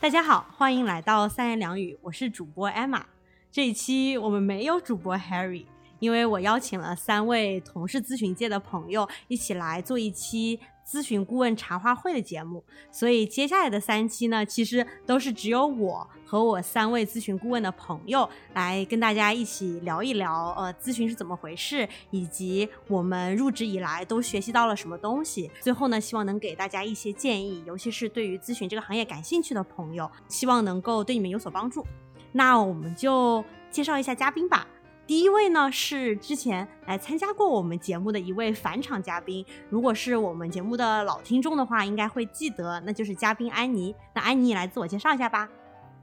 [0.00, 3.02] 大家好，欢迎来到三言两语，我是主播 Emma。
[3.52, 5.66] 这一期我们没有主播 Harry，
[5.98, 25.50] 因为我邀请了三位同事咨询界的朋友一起来做一期咨询顾问茶话会的节目，所以接下来的三期呢，其实都是只有我和我三位咨询顾问的朋友来跟大家一起聊一聊，呃，咨询是怎么回事，以及我们入职以来都学习到了什么东西。
[25.60, 31.86] 最后呢，希望能给大家一些建议，尤其是对于咨询这个行业感兴趣的朋友，希望能够对你们有所帮助。
[32.32, 34.66] 那我们就介绍一下嘉宾吧。
[35.10, 43.92] 第一位呢是之前来参加过我们节目的一位返场嘉宾，如果是我们节目的老听众的话，应该会记得，那就是嘉宾安妮。
[44.14, 45.48] 那安妮来自我介绍一下吧。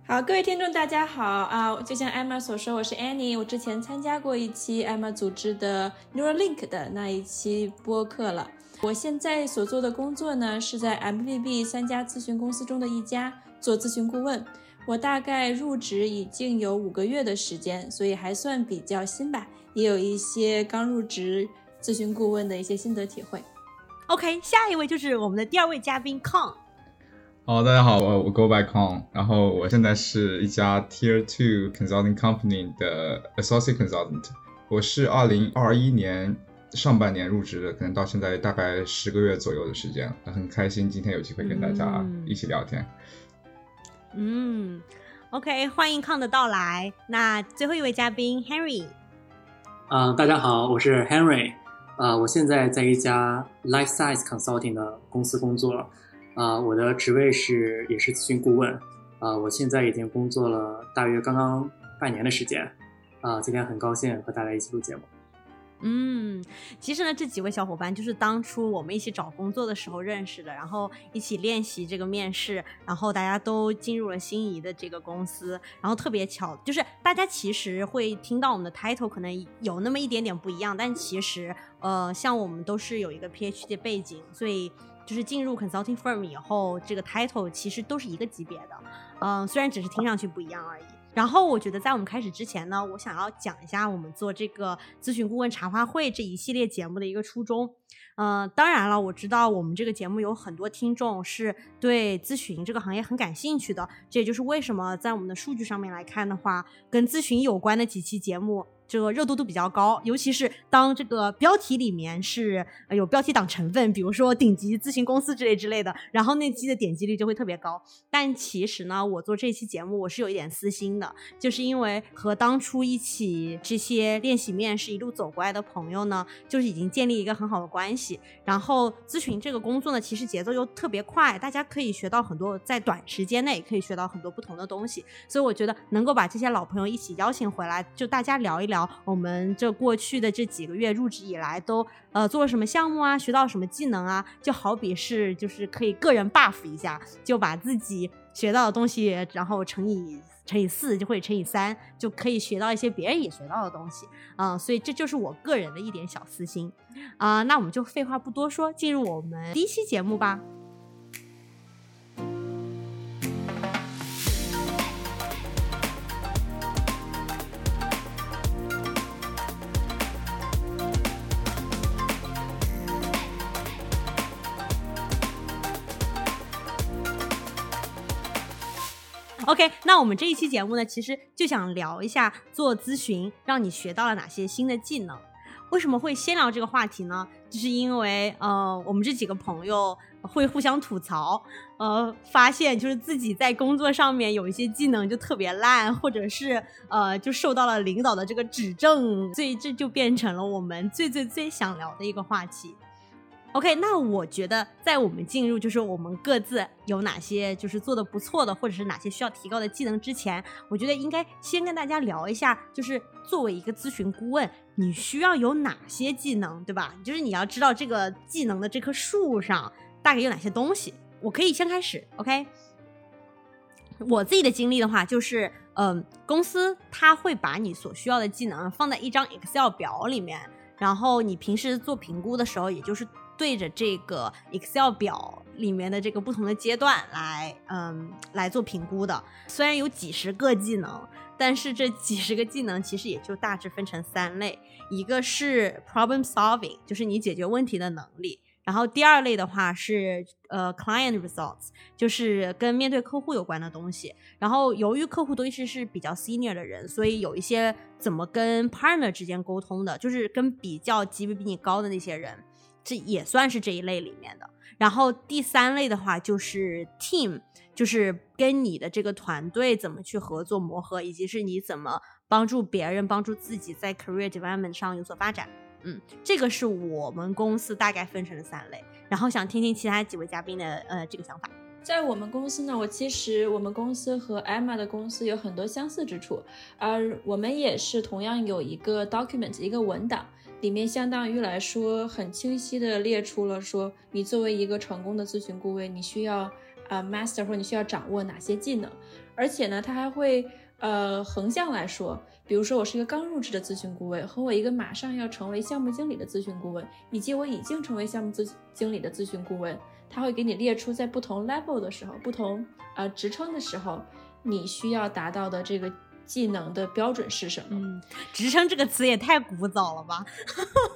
[0.05, 1.81] 好，各位听众大家好啊！
[1.83, 8.51] 就像艾玛所说，我是 Annie，我之前参加过一期艾玛组织的 Neuralink 的那一期播客了。
[8.81, 14.43] 我现在所做的工作呢，是在 MBB 三家咨询公司中的一家做咨询顾问。
[14.87, 21.45] 我大概入职已经有五个月的时间，所以还算比较新吧，也有一些刚入职
[21.81, 23.43] 咨询顾问的一些心得体会。
[24.05, 26.53] OK，下一位就是我们的第二位嘉宾 Con。
[27.43, 34.29] 好，大家好，我我 Go by Con，然后我现在是一家 Tier Two Consulting Company 的 Associate Consultant，
[34.69, 36.33] 我是二零二一年
[36.71, 42.81] 上半年入职的，可能到现在大概十个月左右的时间，很开心今天有机会跟大家嗯一起聊天。
[42.81, 42.87] 嗯
[44.13, 44.81] 嗯
[45.31, 46.91] ，OK，欢迎康的到来。
[47.07, 48.85] 那最后一位嘉宾 Henry。
[49.89, 51.53] 啊、大家好，我是 Henry，
[51.97, 55.89] 啊、我现在在一家 Life Size Consulting 的公司工作，
[56.35, 58.73] 啊、我的职位是也是咨询顾问，
[59.19, 61.69] 啊、我现在已经工作了大约刚刚
[61.99, 62.69] 半年的时间，
[63.21, 65.01] 啊、今天很高兴和大家一起录节目。
[65.79, 66.43] 嗯，
[66.79, 84.71] 其实呢，这几位小伙伴就是当初我们一起找工作的时候认识的，然后一起练习这个面试，然后大家都进入了心仪的这个公司，然后特别巧，就是大家其实会听到我们的 title 可能有那么一点点不一样，但其实呃，像我们都是有一个 PhD 背景，所以
[85.05, 88.75] 就是进入 consulting firm 以后，这个 title 其实都是一个级别的，
[89.19, 90.83] 嗯、虽然只是听上去不一样而已。
[91.17, 97.73] 然后我觉得在我们开始之前呢，我想要讲一下我们做这个咨询顾问茶话会这一系列节目的一个初衷。
[98.17, 108.67] 呃，当然了，我知道我们这个节目有很多听众是对咨询这个行业很感兴趣的，这也就是为什么在我们的数据上面来看的话，跟咨询有关的几期节目。
[108.87, 117.81] 这个热度都比较高，尤其是当这个标题里面是有标题党成分，比如说顶级咨询公司之类之类的，然后那期的点击率就会特别高。
[118.09, 128.19] 但其实呢，我做这期节目我是有一点私心的，就是因为和当初一起这些练习面试一路走过来的朋友呢，就是已经建立一个很好的关系。
[128.45, 135.03] 然后咨询这个工作呢，其实节奏又特别快，大家可以学到很多，在短时间内可以学到很多不同的东西。
[135.27, 154.05] 所以我觉得能够把这些老朋友一起邀请回来，就大家聊一聊我们这过去的这几个月入职以来都呃做了什么项目啊，学到什么技能啊，就好比是就是可以个人 buff 一下，就把自己学到的东西，然后乘以乘以四，就会乘以三，就可以学到一些别人也学到的东西。
[154.35, 156.71] 啊、所以这就是我个人的一点小私心。
[157.17, 160.39] 啊、那我们就废话不多说，进入我们第一期节目吧。
[179.47, 185.17] OK，那我们这一期节目呢，其实就想聊一下做咨询让你学到了哪些新的技能。
[185.69, 187.25] 为什么会先聊这个话题呢？
[187.49, 191.41] 就是因为呃，我们这几个朋友会互相吐槽，
[191.77, 202.75] 呃，发现就是自己在工作上面有一些技能就特别烂，或者是呃，就受到了领导的这个指正，所以这就变成了我们最最最想聊的一个话题。
[203.53, 216.93] OK，那我觉得在我们进入就是我们各自有哪些就是做的不错的，或者是哪些需要提高的技能之前，我觉得应该先跟大家聊一下，就是作为一个咨询顾问，你需要有哪些技能，对吧？
[217.03, 219.71] 就是你要知道这个技能的这棵树上
[220.03, 220.93] 大概有哪些东西。
[221.19, 222.45] 我可以先开始，OK？
[224.07, 230.39] 我自己的经历的话，就是嗯，公司它会把你所需要的技能放在一张 Excel 表里面，
[230.77, 233.07] 然后你平时做评估的时候，也就是
[233.37, 239.23] 对着这个 Excel 表里面的这个不同的阶段来，嗯，来做评估的。
[239.47, 241.07] 虽然有几十个技能，
[241.37, 248.39] 但是这几十个技能其实也就大致分成三类，一个是 problem solving，就是你解决问题的能力。
[248.63, 254.13] 然后第二类的话是呃 client results，就是跟面对客户有关的东西。
[254.39, 262.43] 然后由于客户都是是比较 senior 的人，所以有一些怎么跟 partner 之间沟通的，就是跟比较级别比你高的那些人，
[262.87, 264.49] 这也算是这一类里面的。
[264.77, 267.41] 然后第三类的话就是 team，
[267.75, 271.99] 就是跟你的这个团队怎么去合作磨合，以及是你怎么
[272.29, 275.49] 帮助别人、帮助自己在 career development 上有所发展。
[275.83, 278.81] 嗯，这个是我们公司大概分成了三类。
[279.09, 281.49] 然后想听听其他几位嘉宾的呃这个想法。
[281.81, 286.43] 在我们公司呢，我其实我们公司和 Emma 的公司有很多相似之处，
[286.77, 290.25] 而我们也是同样有一个 document 一个文档，
[290.61, 296.49] 里面相当于来说很清晰的列出了说你作为一个成功的咨询顾问，你需要
[296.89, 298.89] 啊 master 或者你需要掌握哪些技能，
[299.35, 300.45] 而且呢，它还会
[300.79, 309.77] 呃横向来说，比如说我是一个刚入职的咨询顾问，和我一个马上要成为项目经理的咨询顾问，以及我已经成为项目咨经理的咨询顾问。
[310.09, 312.65] 他会给你列出在不同 level 的时候，不同
[312.95, 314.01] 呃职称的时候，
[314.41, 315.91] 你需要达到的这个
[316.27, 317.67] 技能的标准是什么？
[317.71, 318.01] 嗯，
[318.33, 320.25] 职称这个词也太古早了吧，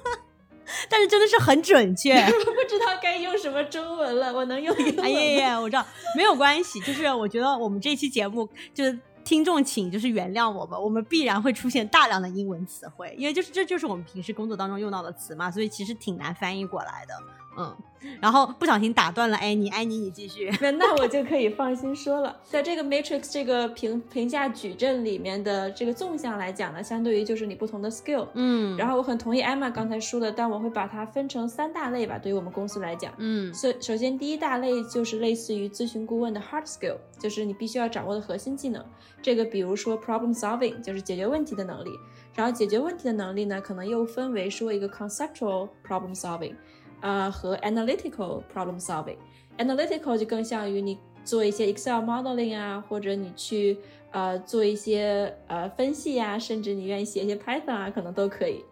[0.88, 2.12] 但是真的是很准确。
[2.20, 5.04] 我不知道该用什么中文了，我能用英文。
[5.04, 5.84] 哎呀呀，我知道，
[6.16, 17.14] 没有关系，就是我觉得我们这期节目就是听众，请就是原谅我们，我们必然会出现大量的英文词汇，因为就是这就是我们平时工作当中用到的词嘛，所以其实挺难翻译过来的。
[17.56, 17.76] 嗯，
[18.20, 20.50] 然后不小心打断了安妮，安妮你继续。
[20.60, 38.82] 那那我就可以放心说了，在这个 Matrix 这个评评价矩阵里面的这个纵向来讲呢，相对于就是你不同的 skill，嗯，然后我很同意 Emma 刚才说的，但我会把它分成三大类吧，对于我们公司来讲，嗯，所首先第一大类就是类似于咨询顾问的 hard skill，就是你必须要掌握的核心技能，
[39.20, 41.90] 这个比如说 problem solving，就是解决问题的能力，
[42.34, 46.54] 然后解决问题的能力呢，可能又分为说一个 conceptual problem solving。
[47.02, 53.76] 啊，和 analytical problem solving，analytical 就更像于你做一些 Excel modeling 啊，或者你去
[54.12, 58.64] 呃做一些呃分析呀，甚至你愿意写一些 Python 啊，可能都可以。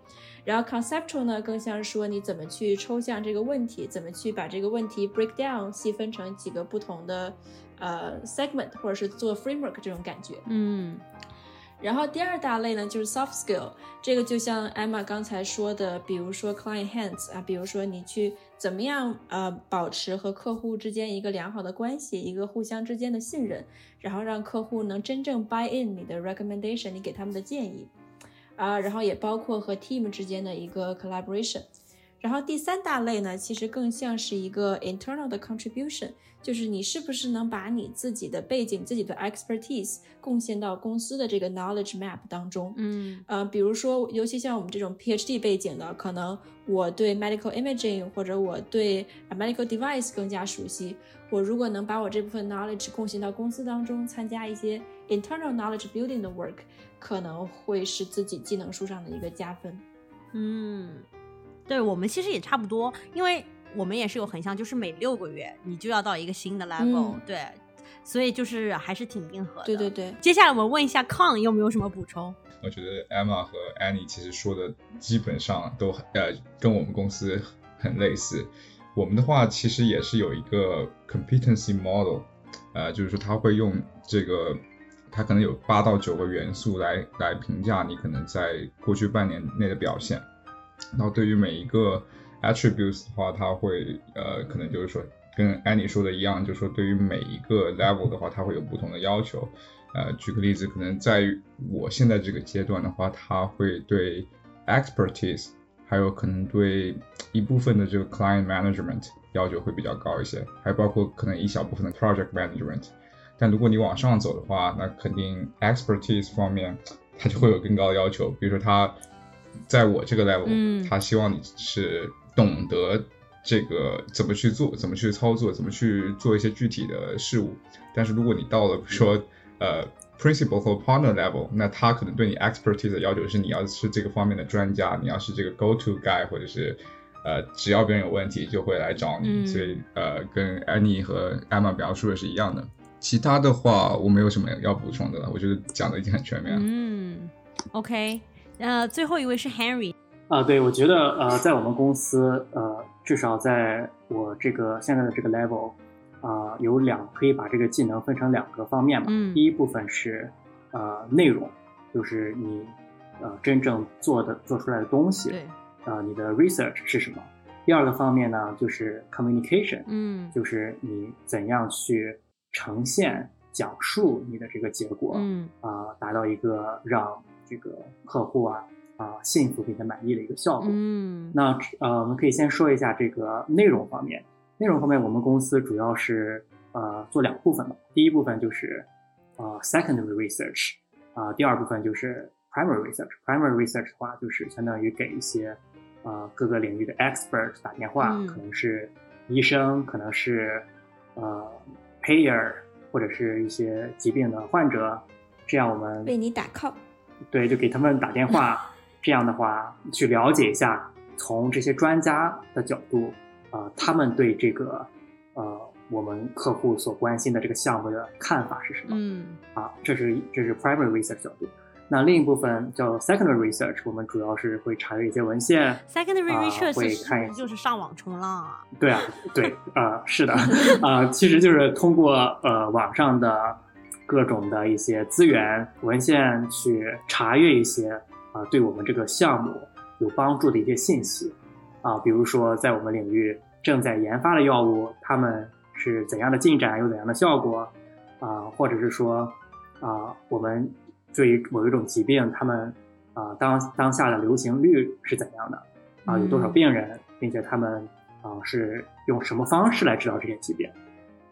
[0.43, 7.33] 然后 conceptual 呢，更像是说你怎么去抽象这个问题，怎么去把这个问题 break down，细分成几个不同的
[7.79, 10.37] 呃 segment，或者是做 framework 这种感觉。
[10.47, 10.99] 嗯。
[11.83, 13.71] 然后第二大类呢，就是 soft skill，
[14.03, 23.65] 这个就像 Emma 刚才说的，比如说 client hands 啊，比如说你去怎么样呃保持和客户之间一个良好的关系，一个互相之间的信任，
[23.99, 27.89] 然后让客户能真正 buy in 你的 recommendation，你给他们的建议
[28.57, 31.63] 啊，然后也包括和 team 之间的一个 collaboration。
[32.21, 36.11] 然后第三大类呢，其实更像是一个 internal 的 contribution，
[36.43, 42.75] 就是你是不是能把你自己的背景、自己的 expertise 贡献到公司的这个 knowledge map 当中。
[42.77, 50.97] 嗯，呃，比如说，尤其像我们这种 PhD 背景的，可能我对 medical imaging 或者我对 medical device 更加熟悉。
[51.31, 56.57] 我如果能把我这部分 knowledge 贡献到公司当中，参加一些 internal knowledge building 的 work，
[56.99, 59.79] 可能会是自己技能树上的一个加分。
[60.35, 60.91] 嗯。
[61.71, 63.45] 对我们其实也差不多，因为
[63.77, 67.47] 我们也是有横向，就是每六个月你就要到一个新的 level，对，
[68.03, 69.67] 所以就是还是挺硬核的。
[69.67, 70.13] 对对对。
[70.21, 72.35] 接下来我们问一下康有没有什么补充？
[72.61, 77.41] 我觉得 Emma 和 Annie 其实说的基本上都呃跟我们公司
[77.79, 78.45] 很类似。
[78.97, 82.23] 我们的话其实也是有一个 competency model，
[82.75, 84.57] 呃，就是说他会用这个，
[85.13, 90.21] 他可能有八到九个元素来来评价你可能在过去半年内的表现。
[90.93, 92.03] 然后对于每一个
[92.43, 95.03] attributes 的话，它会呃可能就是说
[95.37, 99.49] 跟 Annie 说的一样，就是说对于每一个 level 的话，它会有不同的要求。
[99.93, 101.23] 呃，举个例子，可能在
[101.71, 104.27] 我现在这个阶段的话，它会对
[104.67, 105.51] expertise，
[105.87, 106.97] 还有可能对
[107.33, 112.89] 一部分的这个 client management 要求会比较高一些，还包括可能一小部分的 project management。
[113.39, 116.77] 但如果你往上走的话，那肯定 expertise 方面
[117.19, 118.95] 它就会有更高的要求，比如说它。
[119.67, 123.03] 在我这个 level，他希望你是懂得
[123.45, 127.55] 这个怎么去做，怎么去操作，怎么去做一些具体的事物。
[127.95, 129.23] 但是如果你到了说
[129.59, 129.87] 呃
[130.19, 136.77] principal 和 partner level，那他可能对你 expertise 的要求是你要是这个方面的专家，你要是这个 go to guy，或者是
[137.25, 139.47] 呃只要别人有问题就会来找你。
[139.47, 142.67] 所以呃跟 Annie 和 Emma 描述的是一样的。
[143.01, 146.61] 其他的话我没有什么要补充的了，我觉得讲的已经很全面了。
[146.63, 147.31] 嗯
[147.73, 148.21] ，OK。
[148.61, 149.95] 呃，最后一位是 Henry
[150.29, 155.73] 啊，对，我觉得呃，在我们公司呃，至少在我这个现在的这个 level
[156.21, 159.07] 啊，有两可以把这个技能分成两个方面嘛。
[159.09, 159.35] 嗯。
[159.35, 160.31] 第一部分是
[160.73, 161.49] 呃内容，
[161.95, 162.67] 就是你
[163.23, 165.31] 呃真正做的做出来的东西。
[165.31, 165.43] 对。
[165.87, 167.17] 啊，你的 research 是什么？
[167.65, 172.15] 第二个方面呢，就是 communication，嗯就是你怎样去
[172.53, 177.11] 呈现、讲述你的这个结果，嗯啊、达到一个让
[177.51, 178.65] 这个客户啊
[178.97, 180.69] 啊、幸福并且满意的一个效果。
[180.71, 184.23] 嗯那呃，我们可以先说一下这个内容方面。
[184.59, 187.75] 内容方面，我们公司主要是呃做两部分吧。
[187.95, 188.85] 第一部分就是
[189.37, 190.75] 呃 secondary research
[191.15, 193.09] 啊、第二部分就是 primary research。
[193.25, 195.57] primary research 的话，就是相当于给一些
[196.03, 198.87] 呃各个领域的 expert 打电话，嗯可能是
[199.29, 200.63] 医生，可能是
[201.15, 201.51] 呃
[202.03, 202.53] payer，
[202.93, 205.01] 或者是一些疾病的患者，
[205.47, 206.75] 这样我们为你打 call。
[207.31, 208.61] 对，就给他们打电话，
[209.03, 213.13] 这样的话去了解一下，从这些专家的角度，
[213.51, 214.87] 啊、他们对这个
[215.35, 215.61] 呃
[215.91, 219.71] 我们客户所关心的这个项目的看法是什么、嗯啊？
[219.83, 221.47] 这是这是 primary research 角度。
[221.93, 225.77] 那另一部分叫 secondary research，我们主要是会查阅一些文献。
[225.89, 228.63] ，secondary 啊 research 会看就是上网冲浪啊？
[228.79, 229.01] 对啊，
[229.35, 230.33] 对，呃，是的，
[230.87, 233.59] 啊、其实就是通过呃网上的
[234.11, 237.93] 各种的一些资源文献去查阅一些
[238.33, 239.55] 啊、对我们这个项目
[240.01, 241.33] 有帮助的一些信息。
[241.81, 247.69] 啊、比如说在我们领域正在研发的药物，它们是怎样的进展，有怎样的效果。
[248.19, 249.33] 啊、或者是说
[249.79, 250.69] 啊、我们
[251.15, 252.75] 对于某一种疾病，他们
[253.15, 255.63] 啊、当当下的流行率是怎样的？
[256.05, 256.53] 啊、有多少嗯。
[256.53, 257.89] 病人，并且他们
[258.23, 260.69] 啊、是用什么方式来治疗这些疾病？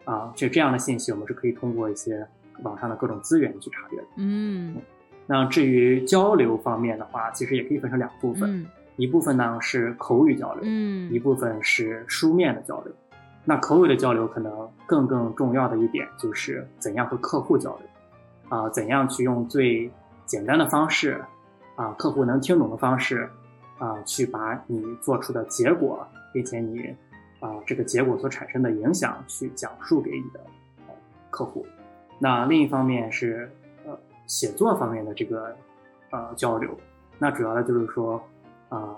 [0.05, 0.31] 啊？
[0.33, 2.25] 就这样的信息，我们是可以通过一些
[2.63, 4.07] 网上的各种资源去查阅的。
[4.17, 4.77] 嗯
[5.25, 12.93] 那至于交流方面的话，其实也可以分成两部分，嗯一部分呢是口语交流，嗯一部分是书面的交流。
[13.45, 19.89] 那口语的交流可能更更重要的一点就是怎样和客户交流，啊、怎样去用最
[20.25, 21.23] 简单的方式，
[21.75, 23.29] 啊、客户能听懂的方式，
[23.77, 26.93] 啊、去把你做出的结果，并且你
[27.39, 30.41] 啊、这个结果所产生的影响去讲述给你的、
[30.87, 30.93] 呃
[31.29, 31.65] 客户。
[32.19, 33.51] 那另一方面是
[33.85, 33.97] 呃
[34.27, 35.55] 写作方面的这个
[36.11, 36.77] 呃交流，
[37.17, 38.21] 那主要的就是说
[38.69, 38.97] 啊、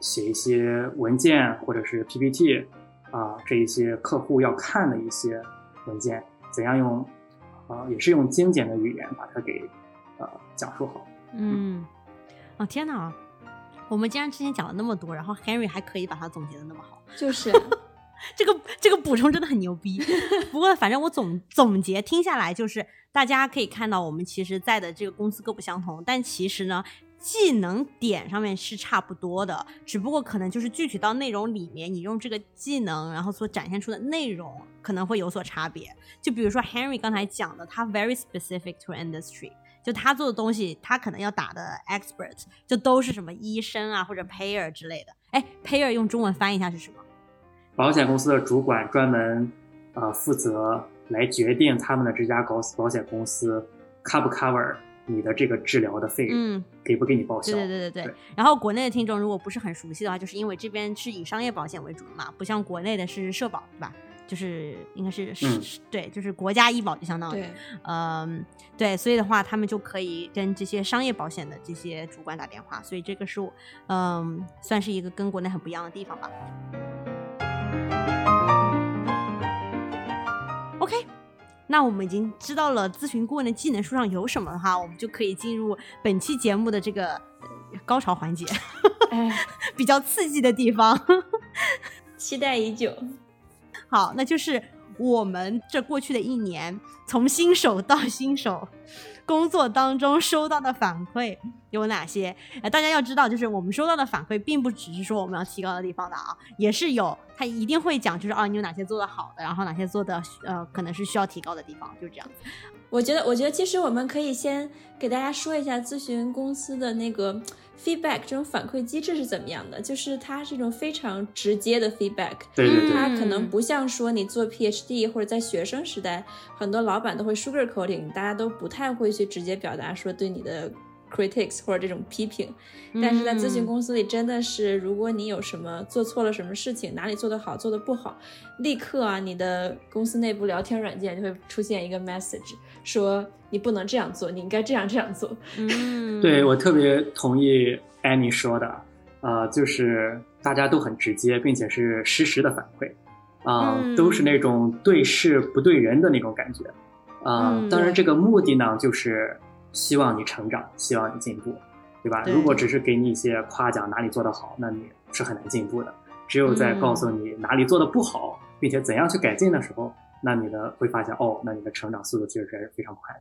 [0.00, 2.66] 写一些文件或者是 PPT
[3.10, 5.40] 啊、这一些客户要看的一些
[5.86, 7.06] 文件，怎样用
[7.68, 9.62] 啊、也是用精简的语言把它给
[10.18, 11.06] 呃讲述好。
[11.32, 11.86] 嗯，
[12.56, 13.12] 哦天哪！
[13.88, 17.60] 我们既然之前讲了那么多，然后 Henry 还可以把它总结的那么好，就是啊
[18.36, 20.00] 这个这个补充真的很牛逼。
[20.52, 26.84] 不过反正我总总结听下来，就是大家可以看到我们其实在的这个公司各不相同，但其实呢。
[27.20, 35.92] 技能点上面是差不多的，只不过可能就是具体到内容里面，你用这个技能，然后所展现出的内容可能会有所差别。
[36.22, 39.50] 就比如说 Henry 刚才讲的，他 very specific to industry，
[39.84, 45.12] 就他做的东西，他可能要打的 expert 就都是什么医生啊或者 payer 之类的。
[45.32, 46.98] 哎，payer 用中文翻译一下是什么？
[47.78, 49.48] 保险公司的主管专门
[49.94, 53.64] 呃负责来决定他们的这家保保险公司
[54.02, 54.74] cover 不 cover
[55.06, 57.52] 你的这个治疗的费用，嗯，给不给你报销？
[57.52, 58.14] 对对对对。
[58.34, 63.94] 然后国内的听众如果不是很熟悉的话，就是因为这边是以商业保险为主的嘛，不像国内的是社保，对吧？
[64.26, 65.32] 就是应该是、
[65.88, 67.42] 对，就是国家医保就相当于，
[67.84, 68.44] 嗯，
[68.76, 73.50] 对，所以的话，他们就可以跟这些商业保险的这些主管打电话，所以这个是我，
[73.86, 76.30] 嗯，算是一个跟国内很不一样的地方吧。
[80.78, 81.06] OK，
[81.66, 88.46] 那我们已经知道了咨询顾问的技能书上有什么的话，我们就可以进入本期节目的这个呃高潮环节，
[89.10, 89.30] 哎，
[89.76, 90.98] 比较刺激的地方。
[92.16, 92.92] 期待已久。
[93.88, 94.62] 好，那就是
[94.98, 98.68] 我们这过去的一年，从新手到新手
[99.24, 101.38] 工作当中收到的反馈
[101.70, 102.34] 有哪些？
[102.62, 112.26] 呃，大家要知道，就是我们收到的反馈，并不只是说我们要提高的地方的啊，也是有他一定会讲，就是啊，你有哪些做的好的，然后哪些做的呃可能是需要提高的地方，就这样。
[112.90, 117.38] 我觉得，我觉得其实我们可以先给大家说一下咨询公司的那个
[117.78, 122.36] feedback 这种反馈机制是怎么样的，就是它是一种非常直接的 feedback。
[122.54, 126.24] 对对对，它可能不像说你做 PhD 或者在学生时代，
[126.56, 130.72] 很多老板都会 sugar coating，大家都不太会去直接表达说对你的
[131.14, 132.52] critics 或者这种批评。
[133.02, 133.66] 但是在咨询嗯。
[133.66, 138.18] 公司里，真的是如果你有什么做错了什么事情，哪里做得好，做得不好，
[138.60, 145.36] 立刻啊，你的公司内部聊天软件就会出现一个 message，说你不能这样做，你应该这样这样做。
[145.58, 148.74] 嗯， 对我特别同意安妮说的，
[149.20, 152.90] 呃，就是大家都很直接，并且是实时的反馈，
[153.44, 153.94] 啊、嗯。
[153.96, 156.64] 都是那种对事不对人的那种感觉，
[157.22, 159.36] 啊、嗯当然这个目的呢，就是
[159.72, 161.54] 希望你成长，希望你进步，
[162.02, 162.24] 对吧？
[162.24, 165.94] 对如果只是给你一些夸奖，哪里做得好，那你是很难进步的。
[166.26, 173.20] 只有在告诉你哪里做的不好，并且怎样去改进的时候，那你的会发现哦，那你的成长速度其实是非常快的。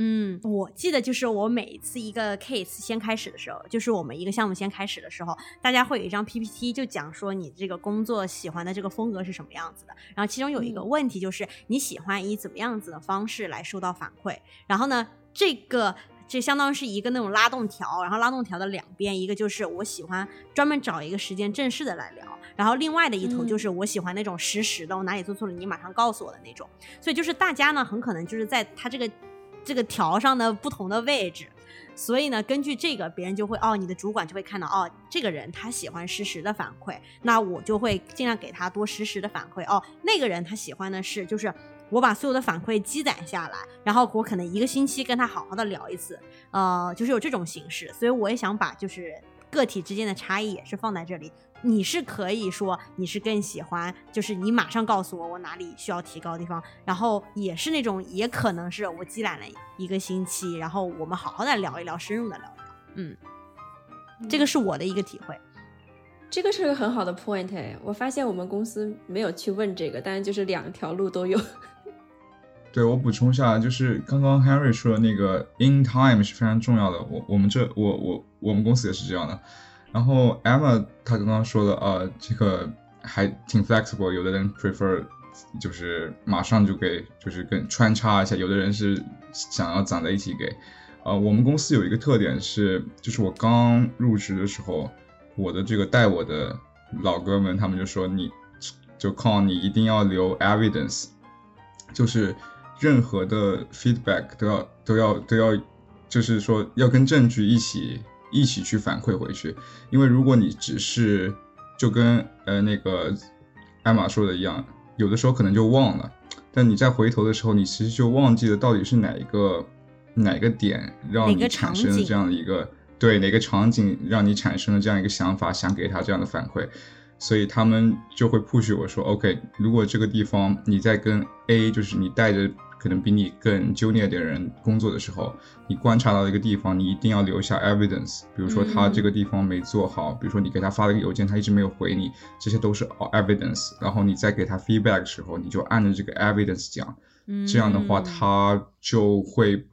[0.00, 9.92] 嗯，我记得就是我每一次一个 case 先开始的时候，就是我们一个项目先开始的时候，大家会有一张 PPT，就讲说你这个工作喜欢的这个风格是什么样子的。
[10.14, 14.38] 然后其中有一个问题就是你喜欢以怎么样子的方式来收到反馈。
[14.68, 15.94] 然后呢，这个
[16.26, 22.24] 这相当于是一个那种拉动条，然后拉动条的两边，一个就是我喜欢专门找一个时间正式的来聊，
[22.56, 26.68] 然后另外的一头就是我喜欢那种实时的，我哪里做错了你马上告诉我的那种。
[27.00, 29.10] 所以就是大家呢，很可能就是在他这个。
[29.64, 31.46] 这个条上的不同的位置，
[31.94, 39.82] 所以呢，根据这个，别人就会哦，你的主管就会看到哦，这个人他喜欢实时的反馈，那我就会尽量给他多实时的反馈哦。
[40.04, 41.52] 那个人他喜欢的是，就是
[41.90, 46.18] 我把所有的反馈积攒下来，然后我可能一个星期跟他好好的聊一次，
[46.50, 47.92] 呃，就是有这种形式。
[47.92, 49.14] 所以我也想把就是
[49.50, 51.32] 个体之间的差异也是放在这里。
[51.62, 62.74] 你是可以说你是更喜欢，就是你马上告诉我我哪里需要提高的地方，然后也是那种也可能是我积攒了一个星期，然后我们好好的聊一聊，深入的聊一聊。
[62.94, 63.16] 嗯，
[64.28, 65.36] 这个是我的一个体会。
[66.30, 71.40] 这个是个很好的 point，我发现我们公司没有去问这个，但是就是两条路都有。
[72.72, 79.38] 对我补充一下，就是刚刚 Harry 说的那个 in time 是非常重要的，我我们这我我我们公司也是这样的。
[79.92, 82.70] 然后 Emma 她刚刚说的，呃，这个
[83.02, 85.04] 还挺 flexible，有的人 prefer
[85.60, 90.54] 就是马上就给，就是跟穿插一下，有的人是想要攒在一起给。
[91.04, 94.90] 呃，我们公司有一个特点是，就是我刚入职的时候，
[95.36, 96.54] 我的这个带我的
[97.02, 98.30] 老哥们，他们就说你
[98.98, 101.06] 就 call 你一定要留 evidence，
[101.94, 102.36] 就是
[102.78, 105.62] 任何的 feedback 都要都要都要，
[106.08, 108.00] 就是说要跟证据一起。
[108.30, 109.56] 一起去反馈回去，
[109.88, 111.34] 因为如果你只是
[111.78, 113.10] 就跟呃那个
[113.84, 114.62] 艾玛说的一样，
[114.98, 116.12] 有的时候可能就忘了，
[116.52, 119.64] 但你再回头的时候，你其实就忘记了到底是哪一个
[120.12, 126.68] 哪个点让你产生了这样的一个对哪个场景让你产生了这样一个想法，想给他这样的反馈，
[127.18, 132.50] 所以他们就会 push 我说，OK，如果这个地方你在跟 A，就是你带着。
[132.78, 135.34] 可能比你更 junior 的人工作的时候，
[135.66, 138.22] 你观察到一个地方，你一定要留下 evidence。
[138.36, 142.10] 比如说他这个地方没做好，比如说你给他发了一个邮件，他一直没有回你，
[142.40, 143.72] 这些都是 evidence。
[143.80, 146.96] 然后你再给他 feedback 的时候，你就按着这个 evidence 讲，
[147.46, 149.66] 这样的话他就会，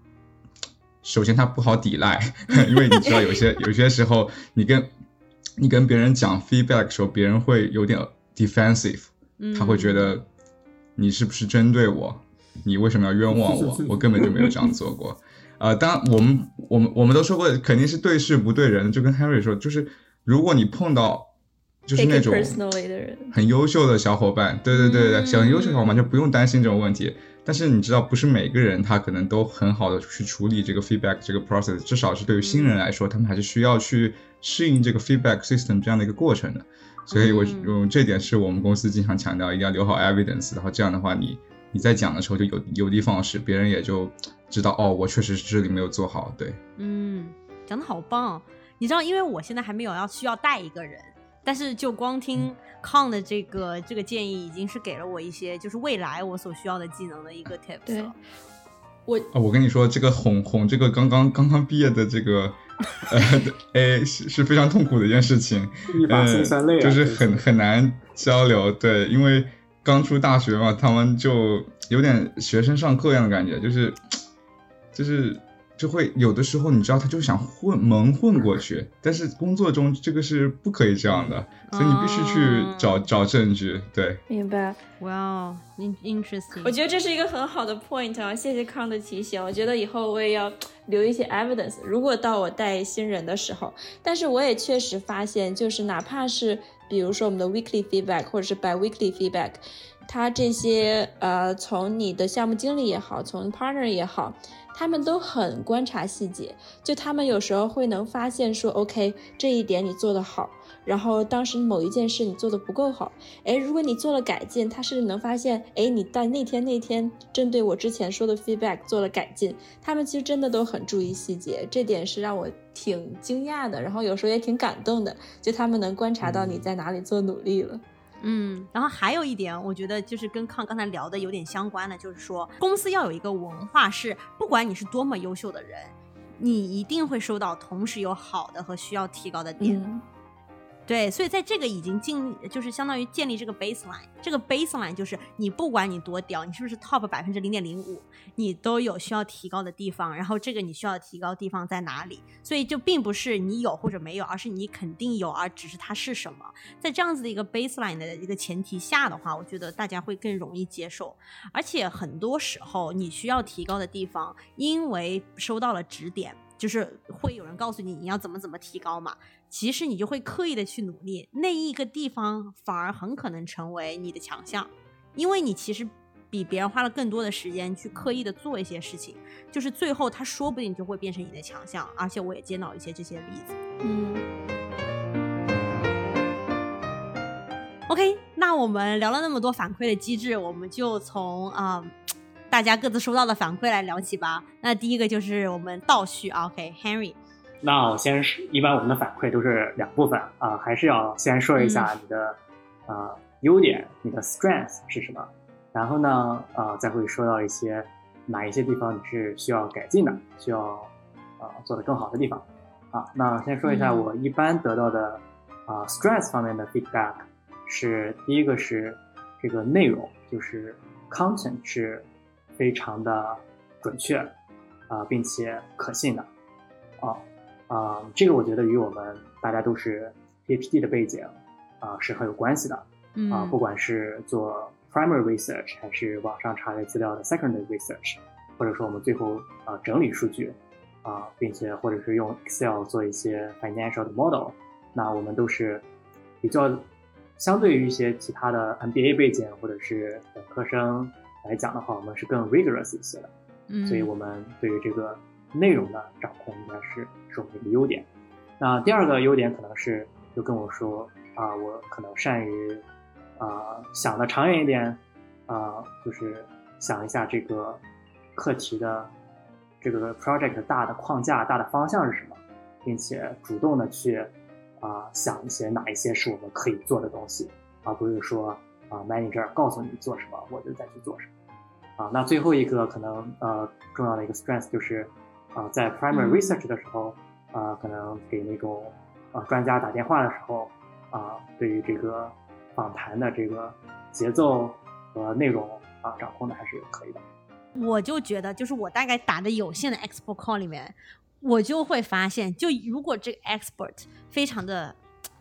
[1.03, 2.19] 首先他不好抵赖，
[2.67, 4.89] 因为你知道有些 有些时候你跟
[5.57, 7.99] 你跟别人讲 feedback 的时候，别人会有点
[8.35, 9.03] defensive，
[9.57, 10.25] 他会觉得
[10.95, 12.21] 你是不是针对我？
[12.63, 13.77] 你为什么要冤枉我？
[13.89, 15.19] 我根本就没有这样做过。
[15.57, 18.91] 呃，当然，我们我们我们都说过，肯定是对事不对人。
[18.91, 19.87] 就跟 Harry 说，就是
[20.23, 21.27] 如果你碰到
[21.85, 22.33] 就是那种
[23.31, 27.15] 很优秀的小伙伴，对对对对，很优秀小伙伴就不用担心这种问题。
[27.45, 36.65] 但是你知道，不是每个人他可能都很好的去处理这个 feedback 这个 process，至少是对于新人来说，他们还是需要去适应这个 feedback system 这样的一个过程的。
[37.05, 41.37] 所以，我嗯，这点是我们公司经常强调，一定要留好 evidence，然后这样的话你。
[41.75, 44.09] 你在讲的时候就有有的放矢，别人也就
[44.49, 46.33] 知道哦，我确实是这里没有做好。
[46.37, 47.27] 对，嗯，
[47.65, 48.41] 讲的好棒。
[48.77, 50.97] 你知道，因为我现在还没有要需要带一个人，
[51.43, 58.01] 但是就光听康的这个这个建议，已经是给了我一些就是未来我所需要的技能的一个 tips。
[58.01, 58.13] 了，
[59.03, 62.53] 我啊，我跟你说，这个哄哄这个刚刚刚刚毕业的这个
[63.11, 63.41] 呃
[63.73, 65.69] A 是是非常痛苦的一件事情，
[66.01, 68.71] 一把辛酸泪啊，就是很很难交流。
[68.71, 69.43] 对，因为。
[69.85, 73.93] 刚出大学嘛，他们就有点学生上课一样的感觉，就是，
[74.91, 75.39] 就是。
[75.77, 83.81] 就会有的时候，你知道，他就想混蒙混过去，但是工作中这个是不可以这样的，所以你必须去找找证据。
[83.93, 84.73] 对，明白。
[85.01, 86.61] Wow，interesting。
[86.63, 89.43] 我觉得这是一个很好的 point 啊，谢谢康的提醒。
[89.43, 90.49] 我觉得以后我也要
[90.85, 93.73] 留一些 evidence，如果到我带新人的时候。
[94.01, 96.57] 但是我也确实发现，就是哪怕是
[96.89, 99.51] 比如说我们的 weekly feedback 或者是 by weekly feedback，
[100.07, 104.33] 他这些呃，从你的项目经理也好，从 partner 也好。
[104.77, 110.49] 他们都很观察细节，就他们有时候会能发现说，OK，这一点你做得好，
[110.85, 113.11] 然后当时某一件事你做的不够好，
[113.43, 127.79] 哎，如果你做了改进，他甚至能发现，哎，你在那天那天针对我之前说的 feedback 做了改进，他们其实真的都很注意细节，这点是让我挺惊讶的，然后有时候也挺感动的，就他们能观察到你在哪里做努力了。
[128.21, 135.79] 嗯，然后还有一点，我觉得就是跟康刚才聊的有点相关的，就是说公司要有一个文化，是不管你是多么优秀的人，
[136.39, 140.01] 你一定会收到同时有好的和需要提高的点。
[140.87, 142.15] 对，所以在这个已经建，
[142.47, 147.99] 就是相当于建立这个 baseline，这个 baseline 就是你不管你多屌，你是不是 top 百分之零点零五，
[148.35, 150.15] 你都有需要提高的地方。
[150.15, 152.21] 然后这个你需要提高地方在哪里？
[152.43, 156.45] 所以就并不是你有或者没有，而是你肯定有，而只是它是什么。
[156.79, 161.15] 在这样子的一个 baseline 的一个前提下的话，我觉得大家会更容易接受。
[161.51, 166.35] 而且很多时候你需要提高的地方，因为收到了指点。
[166.57, 169.15] 就是会有人告诉你你要怎么怎么提高嘛，
[169.49, 174.67] 其实你就会刻意的去努力，那一个地方反而很可能成为你的强项，
[175.15, 175.87] 因为你其实
[176.29, 179.15] 比别人花了更多的时间去刻意的做一些事情，
[179.51, 183.53] 就是最后他说不定就会变成你的强项，而且我也见到一些这些例子。
[183.81, 184.15] 嗯。
[187.87, 191.83] OK，那我们聊了那么多反馈的机制，我们就从啊。
[192.55, 194.41] 大家各自收到的反馈来聊起吧。
[194.61, 197.13] 那第一个就是我们倒叙，OK，Henry。
[197.59, 202.33] 那我先是，一般我们的反馈都是两部分啊，还是要先说一下你的
[202.85, 205.27] 呃优点，你的 strength 是什么，
[205.73, 207.85] 然后呢，呃，再会说到一些
[208.25, 210.81] 哪一些地方你是需要改进的，需要
[211.41, 212.41] 呃做的更好的地方。
[212.91, 215.19] 啊，那先说一下我一般得到的
[215.65, 217.15] 啊 strength 方面的 feedback
[217.67, 218.97] 是第一个是
[219.41, 220.73] 这个内容，就是
[221.11, 222.01] content 是。
[222.57, 223.37] 非常的
[223.81, 224.17] 准确，
[224.87, 226.25] 啊，并且可信的，
[226.99, 227.17] 啊
[227.67, 230.11] 啊，这个我觉得与我们大家都是
[230.47, 231.23] PhD 的背景
[231.79, 232.75] 啊是很有关系的，
[233.31, 238.17] 啊，不管是做 primary research 还是网上查阅资料的 secondary research，
[238.57, 240.53] 或者说我们最后啊整理数据，
[241.03, 244.49] 啊，并且或者是用 Excel 做一些 financial 的 model，
[244.93, 245.81] 那我们都是
[246.41, 246.71] 比较
[247.37, 251.11] 相对于一些其他的 MBA 背景或者是本科生。
[251.47, 253.29] 来讲的话，我们是更 rigorous 一些的，
[253.67, 255.17] 嗯，所以我们对于这个
[255.53, 258.03] 内容的掌控应该是是我们的一个优点。
[258.57, 262.77] 那第二个优点可能是就跟我说啊，我可能善于
[263.37, 264.97] 啊想的长远一点
[265.45, 266.43] 啊，就是
[266.79, 267.77] 想一下这个
[268.33, 269.07] 课题的
[269.81, 272.35] 这个 project 大的框架、大的方向是什么，
[272.83, 274.17] 并且主动的去
[274.79, 277.49] 啊想一些哪一些是我们可以做的东西，
[277.83, 278.49] 而不是说
[278.89, 281.33] 啊 manager 告诉你做什么，我就再去做什么。
[281.97, 285.07] 啊，那最后一个可能呃重要的一个 strength 就是，
[285.53, 287.15] 啊，在 primary research 的时候，
[287.51, 288.83] 啊，可能给那种
[289.31, 290.69] 啊专家打电话的时候，
[291.09, 292.29] 啊，对于这个
[292.75, 293.73] 访谈的这个
[294.11, 294.69] 节奏
[295.13, 295.69] 和内容
[296.01, 297.19] 啊掌控的还是可以的。
[297.75, 300.93] 我就觉得，就是我大概打的有限的 expert call 里面，
[301.39, 304.95] 我就会发现，就如果这个 expert 非常的。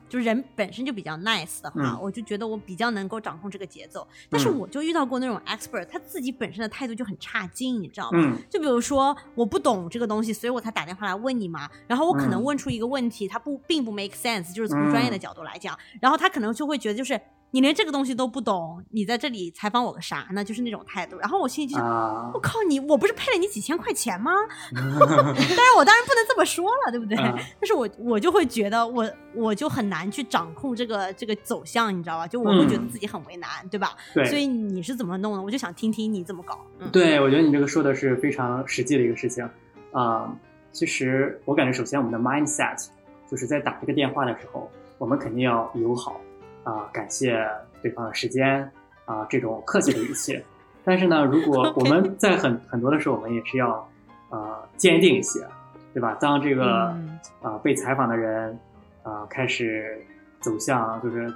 [0.09, 4.07] 就人本身就比较 nice 的话，我就觉得我比较能够掌控这个节奏。
[4.31, 8.37] 但是我就遇到过那种 expert，他自己本身的态度就很差劲，你知道吗？
[8.49, 11.69] 就比如说我不懂这个东西，所以我才打电话来问你嘛。
[11.87, 17.21] 然后我可能问出一个问题，他不并不 make sense，就是从专业的角度来讲，然后他可能就会觉得就是。
[17.55, 20.43] 你连这个东西都不懂，你在这里采访我个啥呢？
[20.43, 21.17] 就是那种态度。
[21.19, 24.33] 然后我心里就想，我靠你，我不是配了你几千块钱吗？
[24.75, 27.17] 但是我当然不能这么说了，对不对？
[27.17, 32.27] 但是我我就会觉得，我我就很难去掌控这个这个走向，你知道吧？
[32.27, 33.97] 就我会觉得自己很为难，对吧？
[34.13, 34.25] 对。
[34.25, 35.41] 所以你是怎么弄的？
[35.41, 36.59] 我就想听听你怎么搞。
[36.91, 39.49] 对，我觉得你这个说的是非常实际的一个事情
[39.93, 40.37] 啊。
[40.73, 42.89] 其实我感觉，首先我们的 mindset
[43.31, 46.21] 就是在打这个电话的时候，我们肯定要友好。
[46.65, 47.47] 啊，感谢
[47.83, 48.69] 对方的时间
[49.05, 50.43] 啊，这种客气的语气。
[50.85, 53.89] 但是呢，如果 我们在很很多的时候，我们也是要
[54.31, 55.47] 呃坚定一些，
[55.93, 56.15] 对吧？
[56.21, 56.95] 当这个
[57.41, 58.59] 啊被采访的人
[59.03, 59.99] 啊开始
[60.41, 61.33] 走向就是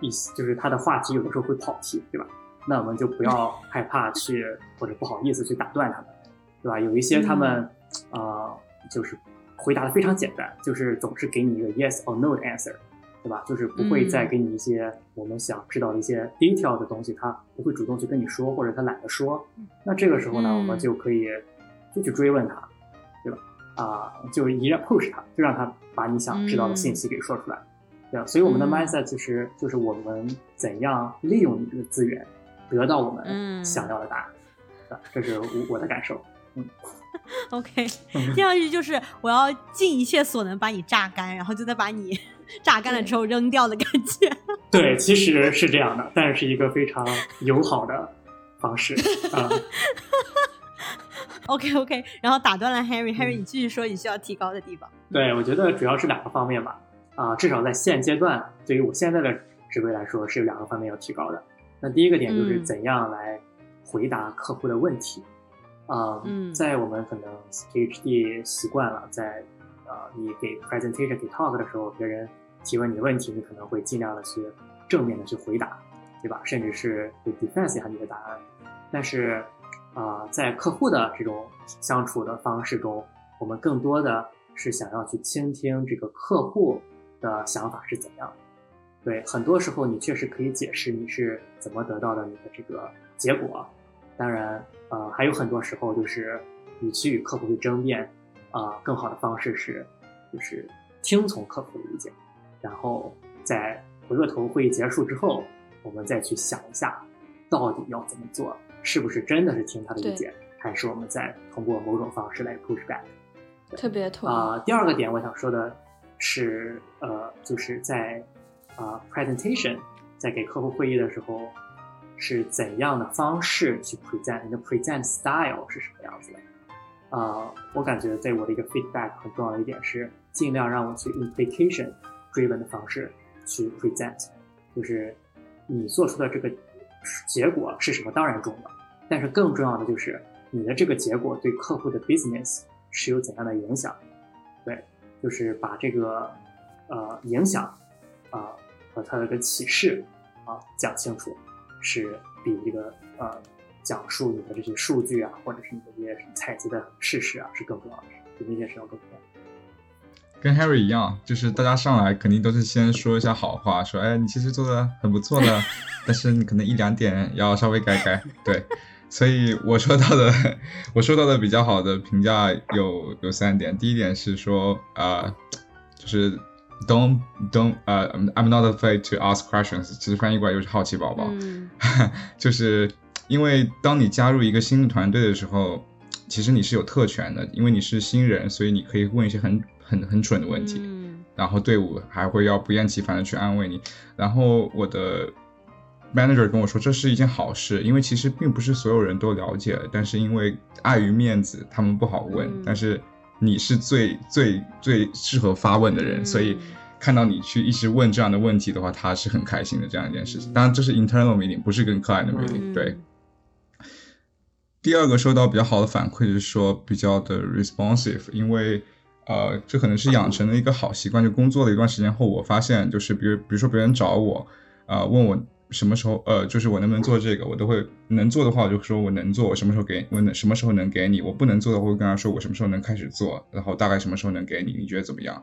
[0.00, 2.26] 一就是他的话题有的时候会跑题，对吧？
[2.68, 4.46] 那我们就不要 害怕去
[4.78, 6.06] 或者不好意思去打断他们，
[6.62, 6.78] 对吧？
[6.78, 7.68] 有一些他们
[8.10, 8.54] 啊
[8.90, 9.18] 就是
[9.56, 12.74] 回答的非常简单，就是总是给你一个 yes or no 的 answer。
[13.22, 13.44] 对吧？
[13.46, 19.46] 就是不会再给你一些我们想知道的一些 detail 的东西，他不会主动去跟你说，或者他懒得说。
[19.84, 21.28] 那这个时候呢，我们就可以
[21.94, 22.68] 就去追问他，
[23.22, 23.38] 对吧？
[23.76, 27.58] 啊，就依然 push 他，就让他把你想知道的信息给说出来。
[28.10, 28.26] 对吧？
[28.26, 32.26] 所以我们的 mindset 其实就是我们怎样利用你这个资源，
[32.68, 34.26] 得到我们想要的答案。
[34.90, 36.20] 啊，这是我我的感受。
[36.54, 36.64] 嗯。
[37.50, 42.18] OK，听上去就是我要尽一切所能把你榨干，然后就再把你。
[42.62, 44.30] 榨干了之后扔掉的感觉。
[44.70, 47.06] 对，其实是这样的，但是是一个非常
[47.40, 48.12] 友好的
[48.58, 48.94] 方式
[49.32, 49.48] 啊。
[51.46, 54.86] OK OK，然后打断了 Harry，Harry 你继续说你需要提高的地方。
[55.10, 56.78] 对，我觉得主要是两个方面吧。
[57.14, 59.32] 啊，至少在现阶段，对于我现在的
[59.70, 61.42] 职位来说，是有两个方面要提高的。
[61.80, 63.40] 那第一个点就是怎样来
[63.82, 65.22] 回答客户的问题。
[65.92, 66.22] 啊，
[66.54, 67.24] 在我们可能
[67.72, 69.44] PhD 习惯了在。
[69.84, 72.26] 呃，你给 presentation 给 talk 的时候，别人
[72.64, 74.42] 提问你的问题，你可能会尽量的去
[74.88, 75.78] 正面的去回答，
[76.22, 76.40] 对吧？
[76.44, 78.38] 甚至是去 defense 一下你的答案。
[78.90, 79.44] 但是，
[79.92, 83.04] 啊，在客户的这种相处的方式中，
[83.38, 86.80] 我们更多的是想要去倾听这个客户
[87.20, 88.32] 的想法是怎样。
[89.04, 93.66] 对，很多时候你确实可以解释你是怎么得到的你的这个结果。
[94.16, 96.40] 当然，呃，还有很多时候就是
[96.80, 98.08] 与其与客户去争辩，
[98.50, 99.84] 啊，更好的方式是，
[100.32, 100.68] 就是
[101.02, 102.12] 听从客户的意见，
[102.60, 105.42] 然后在回过头会议结束之后，
[105.82, 107.02] 我们再去想一下，
[107.48, 113.00] 到底要怎么做，是不是真的是听他的意见，还是我们再通过某种方式来 push back。
[113.76, 115.74] 特别同意啊、第二个点我想说的
[116.18, 118.22] 是，呃，就是在
[118.76, 119.78] 啊、presentation，
[120.18, 121.48] 在给客户会议的时候，
[122.24, 126.38] 是怎样的方式去 present，你的 present style 是什么样子的？
[127.10, 131.92] 啊、我感觉对我的一个 feedback 很重要的一点是，尽量让我去 implication
[132.32, 133.12] driven 的方式
[133.44, 134.28] 去 present，
[134.76, 135.12] 就是
[135.66, 136.48] 你做出的这个
[137.26, 138.70] 结果是什么当然重要，
[139.08, 143.92] 但是更重要的就是你的这个结果对客户的 business 是有怎样的影响？
[144.64, 144.80] 对，
[145.20, 146.30] 就是把这个
[146.86, 147.64] 呃影响
[148.30, 148.52] 啊、
[148.94, 150.04] 和它的一个启示
[150.44, 151.36] 啊讲清楚，
[151.82, 153.42] 是比这个呃
[153.82, 158.04] 讲述你的这些数据啊，或者是你的这些采集的事实啊是更重要的，
[158.38, 159.18] 比那件事要更重要。
[160.40, 165.62] 跟 Harry 一样，就是大家上来肯定都是先说一下好话，说哎你其实做的很不错的，
[166.04, 168.20] 但是你可能一两点要稍微改改。
[168.44, 168.64] 对，
[169.08, 170.32] 所以我收到的
[170.94, 175.32] 我收到的比较好的评价有有三点，第一点是说呃
[175.96, 176.36] 就是
[176.86, 181.28] don't don't 呃、I'm not afraid to ask questions，其实翻译过来就是好奇宝宝。
[181.28, 181.70] 嗯
[182.38, 182.90] 就是
[183.28, 185.84] 因为当你加入一个新的团队的时候，
[186.28, 193.80] 其实你是有特权的，因为你是新人，所以你可以问一些很很很蠢的问题，嗯然后队伍还会要不厌其烦的去安慰你。
[194.16, 195.26] 然后我的
[196.14, 203.00] manager 跟我说，这是一件好事，因为其实并不是所有人都了解，但是因为碍于面子，他们不好问，嗯但是
[203.42, 206.52] 你是最最最适合发问的人，所以。
[206.52, 206.58] 嗯
[207.02, 210.52] 看到你去一直问这样的问题的话，他是很开心的这样一件事情。
[210.54, 212.96] 当然，这是 internal meeting，不是跟 client 的 meeting、嗯对。
[214.80, 218.84] 第二个收到比较好的反馈是说比较的 responsive，因为
[219.26, 221.24] 呃，这可能是养成了一个好习惯。
[221.24, 224.46] 就工作了一段时间后，我发现就是比如比如说别人找我，
[224.86, 225.36] 呃，问我
[225.72, 235.42] 什么时候呃，就是我能不能做这个，我都会能做的话，我就说我能做，我什么时候给我能什么时候能给你，我不能做的，我会跟他说我什么时候能开始做，然后大概什么时候能给你，你觉得怎么样？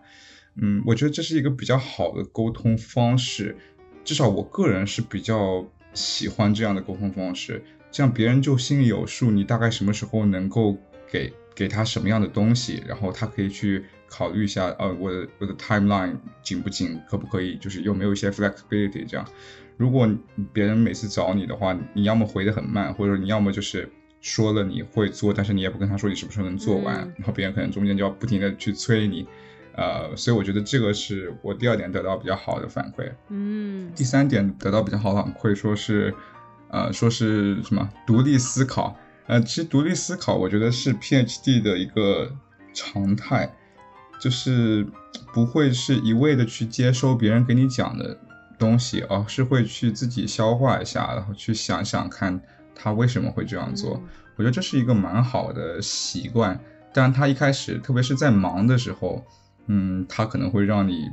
[0.62, 3.56] 嗯，我觉得这是一个比较好的沟通方式，
[4.04, 10.78] 至少我个人是比较喜欢这样的沟通方式，这样别人就心里有数，你大概什么时候能够
[11.12, 19.26] 给给他什么样的东西，然后他可以去考虑一下，呃，我的我的 timeline 紧不紧，可不可以，就是有没有一些 flexibility 这样。
[19.80, 20.10] 如果
[20.52, 23.90] 别人每次找你的话，你要么回得很慢，或者你要么就是
[24.20, 29.26] 说了你会做，但是你也不跟他说你什么时候能做完，嗯然后别人可能中间就要不停的去催你。
[29.78, 33.10] 呃，所以我觉得这个是我第二点得到比较好的反馈。
[33.30, 36.14] 嗯第三点得到比较好的反馈，说是，
[36.68, 38.98] 呃，说是什么独立思考。
[39.28, 42.30] 呃，其实独立思考，我觉得是 PhD 的一个
[42.74, 43.56] 常态，
[44.20, 44.86] 就是
[45.34, 48.20] 不会是一味的去接收别人给你讲的
[48.60, 52.40] 东西，而是会去自己消化一下，然后去想想看
[52.76, 53.96] 他为什么会这样做。
[53.96, 56.58] 嗯我觉得这是一个蛮好的习惯，
[56.94, 59.22] 但他一开始，特别是在忙的时候，
[59.66, 61.10] 嗯，他可能会让你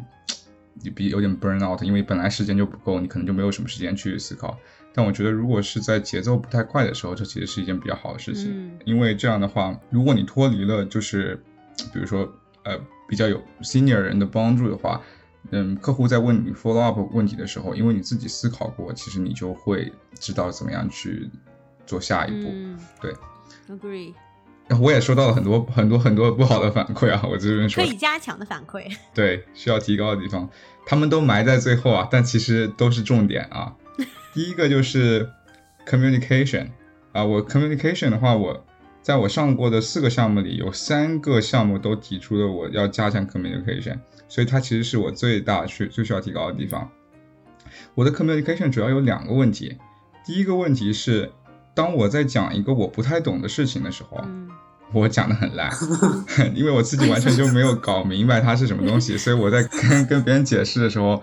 [0.74, 4.56] 你比有点 burn out，因为本来时间就不够，你可能就没有什么时间去思考。
[4.94, 11.36] 但我觉得，如果是在节奏不太快的时候，这其实是一件比较好的事情，嗯因为这样的话，如果你脱离了就是
[11.92, 12.32] 比如说
[12.62, 12.78] 呃
[13.08, 15.02] 比较有 senior 人的帮助的话，
[15.50, 21.28] 嗯，客户在问你 follow up 问题的时候，因为你自己思考过，其实你就会知道怎么样去
[21.86, 22.48] 做下一步。
[22.52, 23.14] 嗯对
[23.68, 24.12] ，，agree，
[24.80, 28.84] 我也收到了很多很多很多不好的反馈啊，我这边说可以加强的反馈。
[29.14, 30.48] 对需要提高的地方，
[30.84, 33.74] 他们都埋在最后啊，但其实都是重点啊。
[34.34, 35.30] 第一个就是
[35.86, 36.68] communication
[37.12, 38.64] 啊，我 communication 的话，我
[39.06, 43.96] 在我上过的四个项目里，有三个项目都提出了我要加强 communication，
[44.28, 46.90] 所以它其实是我最大去最需要提高的地方。
[47.94, 49.78] 我的 communication 主要有两个问题，
[50.24, 51.30] 第一个问题是，
[51.72, 54.50] 当我在讲一个我不太懂的事情的时候，嗯
[54.92, 55.70] 我讲的很烂，
[56.56, 61.22] 因为我自己完全就没有搞明白它是什么东西，所以我在跟跟别人解释的时候，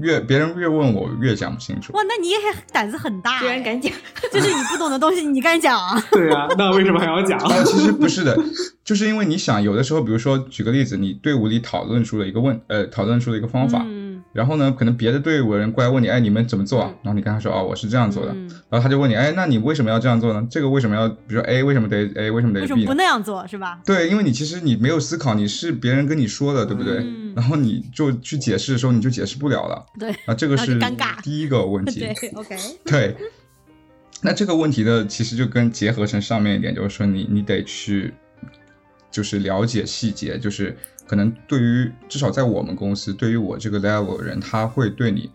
[0.00, 1.92] 越别人越问我越讲不清楚。
[1.92, 2.36] 哇，那你也
[2.72, 3.92] 胆子很大，居然敢讲，
[4.32, 6.02] 就是你不懂的东西，你敢讲啊？
[6.12, 7.38] 对啊，那为什么还要讲？
[7.40, 8.38] 呃，其实不是的，
[8.84, 13.84] 就是因为你想，有的时候，比如说举个例子，你队伍里讨论出了一个问，呃，讨论出了一个方法，
[14.32, 16.98] 然后呢，可能别的队伍的人过来问你，哎，你们怎么做啊嗯？
[17.02, 18.32] 然后你跟他说，哦，我是这样做的。
[18.32, 20.46] 嗯然后他就问你，哎，那你为什么要这样做呢？
[20.50, 23.80] 这个为什么要，比如说 A 为什么得 A，为什么得为什 B 不那样做是吧？
[23.86, 26.98] 对，因为你其实你没有思考，你是别人跟你说的，对不对？
[26.98, 29.86] 嗯然后你就去解释的时候，你就解释不了了。
[29.98, 32.00] 对啊，这个是尴尬第一个问题。
[32.20, 33.16] 对，OK， 对，
[34.20, 38.12] 那这个问题的，其实就跟结合成上面一点，就是说你你得去，
[39.10, 40.76] 就是了解细节，就是
[41.08, 45.30] 可能对于至少在我们公司，对于我这个 level 的人，他会对你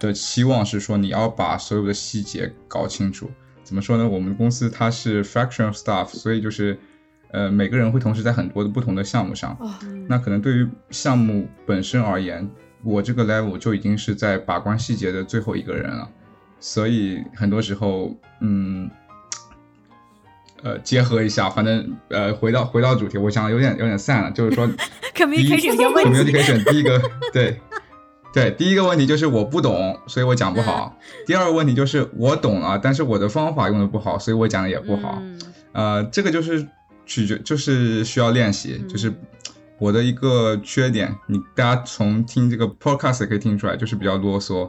[0.00, 3.30] 的期望是说你要把所有的细节搞清楚。
[3.62, 4.08] 怎么说呢？
[4.08, 6.78] 我们公司它是 fraction of staff，所以就是
[7.32, 9.56] 呃每个人会同时在很多的不同的项目上。
[9.60, 9.74] 哦，
[10.08, 12.48] 那可能对于项目本身而言，
[12.82, 16.08] 我这个 level 就已经是在把关细节的最后一个人了，
[16.60, 18.88] 所以很多时候，嗯，
[20.66, 24.66] 呃，结合一下，反正呃，回到回到主题，我想有点有点散了，就是说
[25.14, 27.00] communication 有些问题，communication 第一个
[27.32, 27.60] 对
[28.34, 30.92] 对，第一个问题就是我不懂，所以我讲不好；
[31.24, 35.18] 第二个问题就是我懂了，但是我的方法用的不好，所以我讲的也不好。
[35.20, 35.40] 嗯
[35.72, 36.66] 呃，这个就是
[37.06, 39.14] 取决，就是需要练习，嗯就是
[39.78, 41.14] 我的一个缺点。
[41.28, 44.68] 你大家从听这个 podcast 也可以听出来，就是比较啰嗦。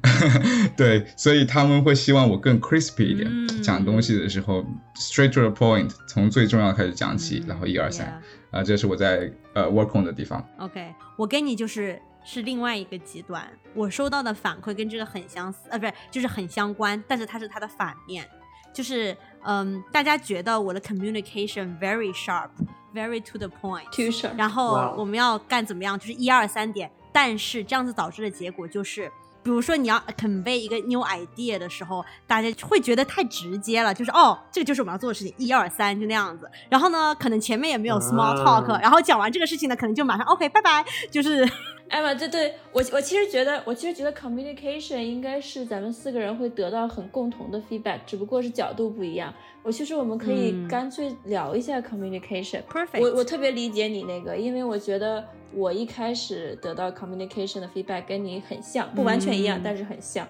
[0.76, 4.64] 对，所以他们会希望我更 crispy 一点，嗯讲东西的时候
[4.96, 10.44] straight to the point，从最重要开始讲起，嗯然后一二三啊、这是我在呃 work on 的地方。
[10.58, 18.28] OK，我跟你就是是另外一个极端，我收到的反馈跟这个很相似，呃，不是，就是很相关，但是它是它的反面，
[18.74, 24.36] 就是嗯，大家觉得我的 communication very sharp，very to the point，too sharp。
[24.36, 29.10] 然后我们要干怎么样，就是一二三点，但是这样子导致的结果就是。
[29.42, 36.50] 比如说你要 convey 一个 new idea 的时候，大家会觉得太直接了，就是哦，这个就是我们要做的事情，一二三就那样子。
[36.68, 41.48] 然后呢，可能前面也没有 small talk，、啊然后讲完这个事情呢，可能就马上 OK 拜拜，就是
[41.92, 49.32] 艾玛，对对，我我其实觉得，我其实觉得 communication 应该是咱们四个人会得到很共同的 feedback，只不过是角度不一样。
[49.62, 52.62] 我其实我们可以嗯干脆聊一下 communication。
[52.62, 52.98] perfect。
[52.98, 60.26] 我我特别理解你那个，因为我觉得我一开始得到 communication 的 feedback 跟你很像，不完全一样，嗯但是很像。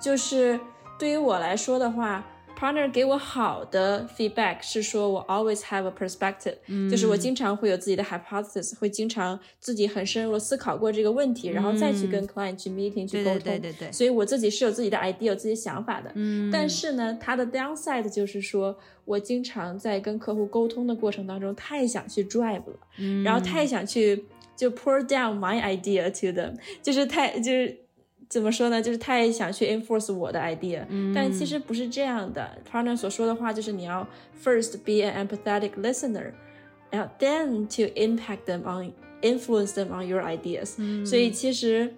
[0.00, 0.58] 就是
[0.98, 2.26] 对于我来说的话
[2.58, 6.56] ，partner 给我好的 feedback 是说我 always have a perspective，、
[6.90, 13.38] 就是我经常会有自己的 hypothesis，会经常自己很深入的思考过这个问题，然后再去跟 client 去 meeting 去沟通。
[13.40, 16.10] 对对对对，所以我自己是有自己的 idea，有自己的想法的。
[16.14, 16.50] 嗯。
[16.52, 23.22] 但是呢，它的 downside 就是说我经常在跟客户沟通的过程当中太想去 drive 了，嗯。
[23.22, 24.24] 然后太想去
[24.56, 27.76] 就 pour down my idea to them，就是太就是
[28.28, 30.84] 怎么说呢，就是太想去 enforce 我的 idea，、
[31.14, 32.58] 但其实不是这样的。
[32.70, 34.06] Partner 所说的话就是你要
[34.42, 36.32] first be an empathetic listener，
[36.90, 41.92] 然后 then to impact them on influence them on your ideas、所以其实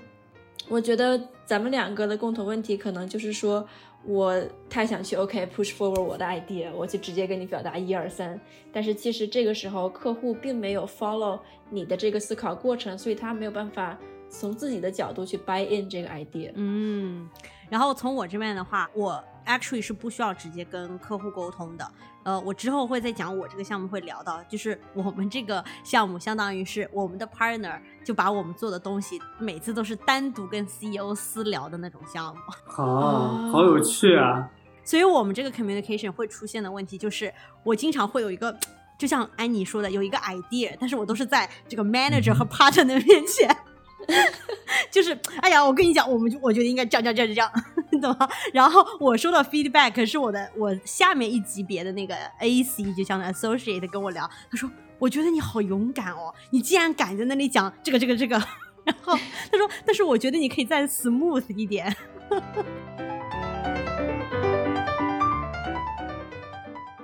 [0.68, 3.66] 我觉得咱们两个的共同问题可能就是说。
[4.08, 8.40] 我太想去 OK push forward 我的 idea，我就直接跟你表达一二三，
[8.72, 16.52] 但是其实这个时候客户并没有 follow 你的这个思考过程，所以他没有办法从自己的角度去 buy in 这个 idea。
[16.54, 17.28] 嗯，
[17.68, 21.90] 然后从我这边的话，我 actually 是不需要直接跟客户沟通的。
[22.24, 32.40] 呃，我之后会再讲我这个项目会聊到，就是我们这个项目相当于是我们的 partner 就把我们做的东西每次都是单独跟 CEO 私聊的那种项目。
[32.64, 34.50] 好，好有趣啊！
[34.82, 38.56] 所以我们这个 communication 会出现的问题就是，我经常会有一个，
[38.98, 43.56] 就像安妮说的，有一个 idea，但是我都是在这个 manager 和 partner 面前，
[44.90, 47.50] 就是，哎呀，我跟你讲，我们就我觉得应该这样这样这样
[47.90, 48.28] 这样， 懂吗？
[48.52, 58.36] 然后我收到 feedback 是我的我下面一级别的那个 AC，就像 associate 跟我聊，他说，我觉得你好勇敢哦，你竟然敢在那里讲这个这个这个，
[58.84, 59.16] 然后
[59.50, 61.94] 他说，但是我觉得你可以再 smooth 一点。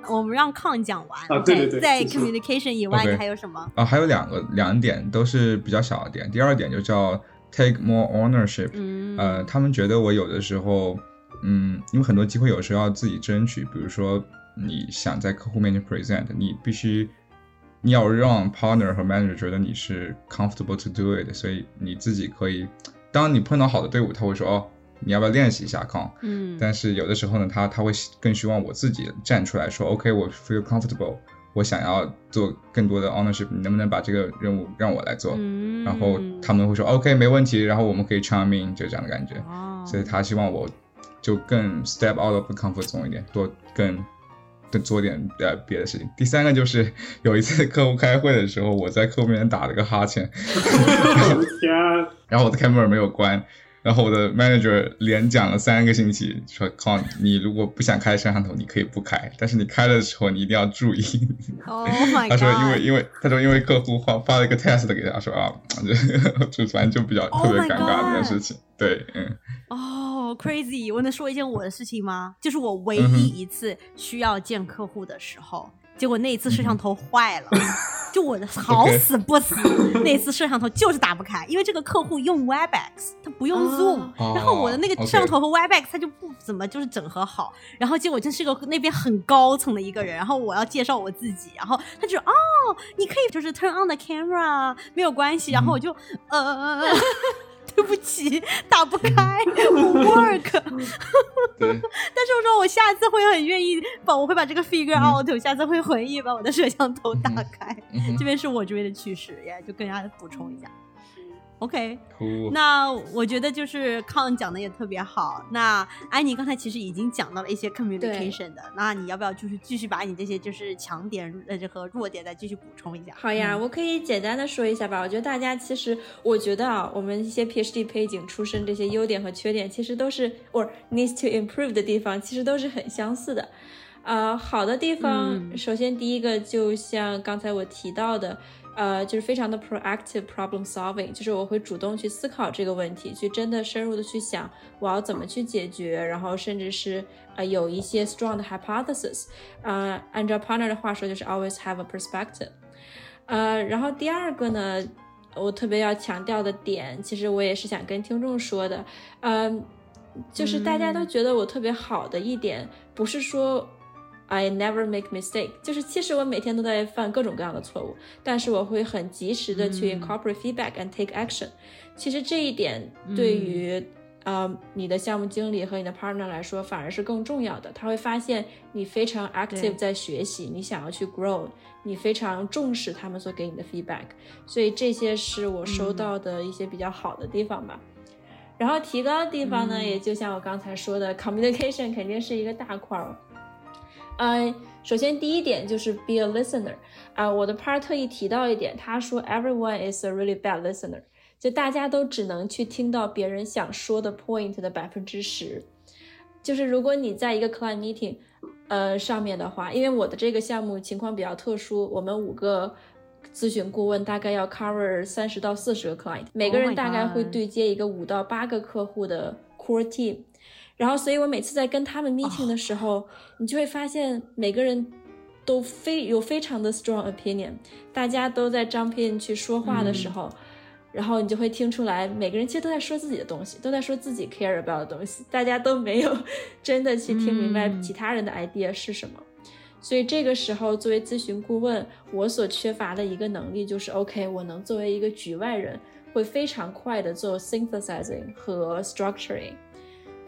[0.09, 1.21] 我们让康讲完。
[1.29, 3.71] 啊对对对在 communication 以外，你还有什么？
[3.75, 6.31] 啊，还有两个两点都是比较小的点。
[6.31, 10.99] 第二点就叫 take more ownership，、嗯，呃，他们觉得我有的时候，
[11.43, 14.23] 嗯，因为很多机会有时候要自己争取，比如说
[14.57, 17.09] 你想在客户面前 present，你必须
[17.81, 22.67] 你要让 partner 和 manager 觉得你是 comfortable to do it，所以你自己可以，
[23.11, 24.67] 当你碰到好的队伍，他会说哦，
[25.05, 26.11] 你要不要练习一下康？
[26.23, 31.17] 嗯，但是有的时候呢，他他会更希望我自己站出来说，OK，我 feel comfortable，
[31.55, 35.35] 我想要做更多的 ownership，你能不能把这个任务让我来做？
[35.39, 39.35] 嗯，然后他们会说 OK，没问题，然后我们可以 chime in，就这样的感觉。
[39.49, 40.69] 哦，所以他希望我
[41.21, 44.03] 就更 step out of the comfort zone 一点，多更
[44.83, 46.09] 做点呃别的事情。
[46.17, 50.31] 第三个就是 有一次客户开会的时候，我在客户面前打了个哈欠，
[52.29, 53.45] 然后我的 camera 没有关，
[53.83, 61.03] 然后我的 manager 连讲了三个星期，说 Con，你如果不想开摄像头，你可以不开，但是你开的时候你一定要注意。
[61.67, 62.37] Oh my 他！
[62.37, 65.53] 说因为因为他说因为客户发发了一个 test 给他说啊，
[65.85, 68.57] 就 就反正就比较 Oh 特别尴尬这件事情。
[68.79, 69.37] 对，嗯，
[69.69, 72.37] 哦、c r a z y 我能说一件我的事情吗？
[72.41, 77.49] 就是我唯一一次需要见客户的时候，结果那一次摄像头坏了，
[78.13, 79.55] 就我的好死不死，
[80.03, 84.33] 那次摄像头就是打不开，因为这个客户用 Webex，他不用 Zoom，、哦。
[84.35, 92.33] 然后我的那个摄像头和 Webex 它就不怎么就是整合好，然后结果真是个那边很高层的一个人，然后我要介绍我自己，然后他就说哦，
[92.99, 95.95] 你可以就是 turn on the camera，没有关系，然后我就、
[96.29, 96.83] 呃。
[97.75, 100.51] 对不起，打不开，不 work。
[101.59, 101.69] 对，
[102.15, 107.77] 但是我说我下次会很愿意把，我会把这个 figure out，、我下次会很愿意把我的摄像头打开。
[107.93, 110.71] 嗯这边是我这边的趣事，也就跟大家补充一下。
[111.63, 111.97] OK，
[112.51, 115.41] 那我觉得就是康讲的也特别好。
[115.53, 123.13] 那安妮刚才其实已经讲到了一些 communication 的，那你要不要就是继续把你这些就是强点呃这和弱点再继续补充一下？
[123.17, 125.01] 好呀，嗯我可以简单的说一下吧。
[125.01, 133.49] 我觉得大家其实，我觉得啊，我们一些 PhD 背景出身，这些优点和缺点，其实都是 or needs to improve 的地方，其实都是很相似的。
[134.05, 138.37] 呃，好的地方，嗯首先第一个就像刚才我提到的，
[138.75, 147.05] 呃，就是非常的 proactive problem solving，就是我会主动去思考这个问题，去真的深入的去想我要怎么去解决，然后甚至是
[147.37, 149.27] 呃有一些 strong 的 hypothesis，
[149.63, 152.49] 呃，按照 partner 的话说，就是 always have a perspective。
[153.27, 154.83] 呃，然后第二个呢，
[155.37, 158.85] 我特别要强调的点，其实我也是想跟听众说的，
[159.21, 159.65] 嗯、
[160.33, 163.69] 就是大家都觉得我特别好的一点，不是说
[164.33, 171.49] I never make mistake，就是其实我每天都在犯各种各样的错误，但是我会很及时的去嗯 incorporate feedback and take action。
[171.95, 173.85] 其实这一点对于、
[174.25, 177.71] 呃你的项目经理和你的 partner 来说，反而是更重要的。
[177.75, 181.47] 他会发现你非常 active 在学习，你想要去 grow，
[181.83, 184.07] 你非常重视他们所给你的 feedback，
[184.47, 187.79] 所以这些是我收到的一些比较好的地方吧。
[188.57, 193.15] 然后提高的地方呢，嗯也就像我刚才说的，communication 肯定是一个大块儿。
[194.23, 194.55] 呃，
[194.85, 196.77] 首先第一点就是 be a listener
[197.15, 201.03] 啊、我的 part 特意提到一点，他说 everyone is a really bad listener，
[201.41, 205.61] 就大家都只能去听到别人想说的 point 的百分之十。
[206.41, 208.15] 就是如果你在一个 client meeting，
[208.69, 212.73] 呃上面的话，因为我的这个项目情况比较特殊，我们五个
[213.35, 220.19] 咨询顾问大概要 cover 三十到四十个 client，每个 Oh 人大概会对接一个五到八个客户的 core team。
[220.77, 223.07] 然后，所以我每次在跟他们 meeting 的时候，
[223.39, 224.87] 你就会发现每个人
[225.45, 227.53] 都非有非常的 strong opinion，
[227.93, 230.31] 大家都在 jump in 去说话的时候，
[230.91, 236.17] 然后你就会听出来，每个人其实都在说自己的东西，都在说自己 care about 的东西，大家都没有
[236.63, 239.23] 真的去听明白嗯其他人的 idea 是什么。
[239.81, 245.79] 所以这个时候，作为咨询顾问，我所缺乏的一个能力就是，OK，我能作为一个局外人，
[246.13, 249.55] 会非常快的做 synthesizing 和 structuring。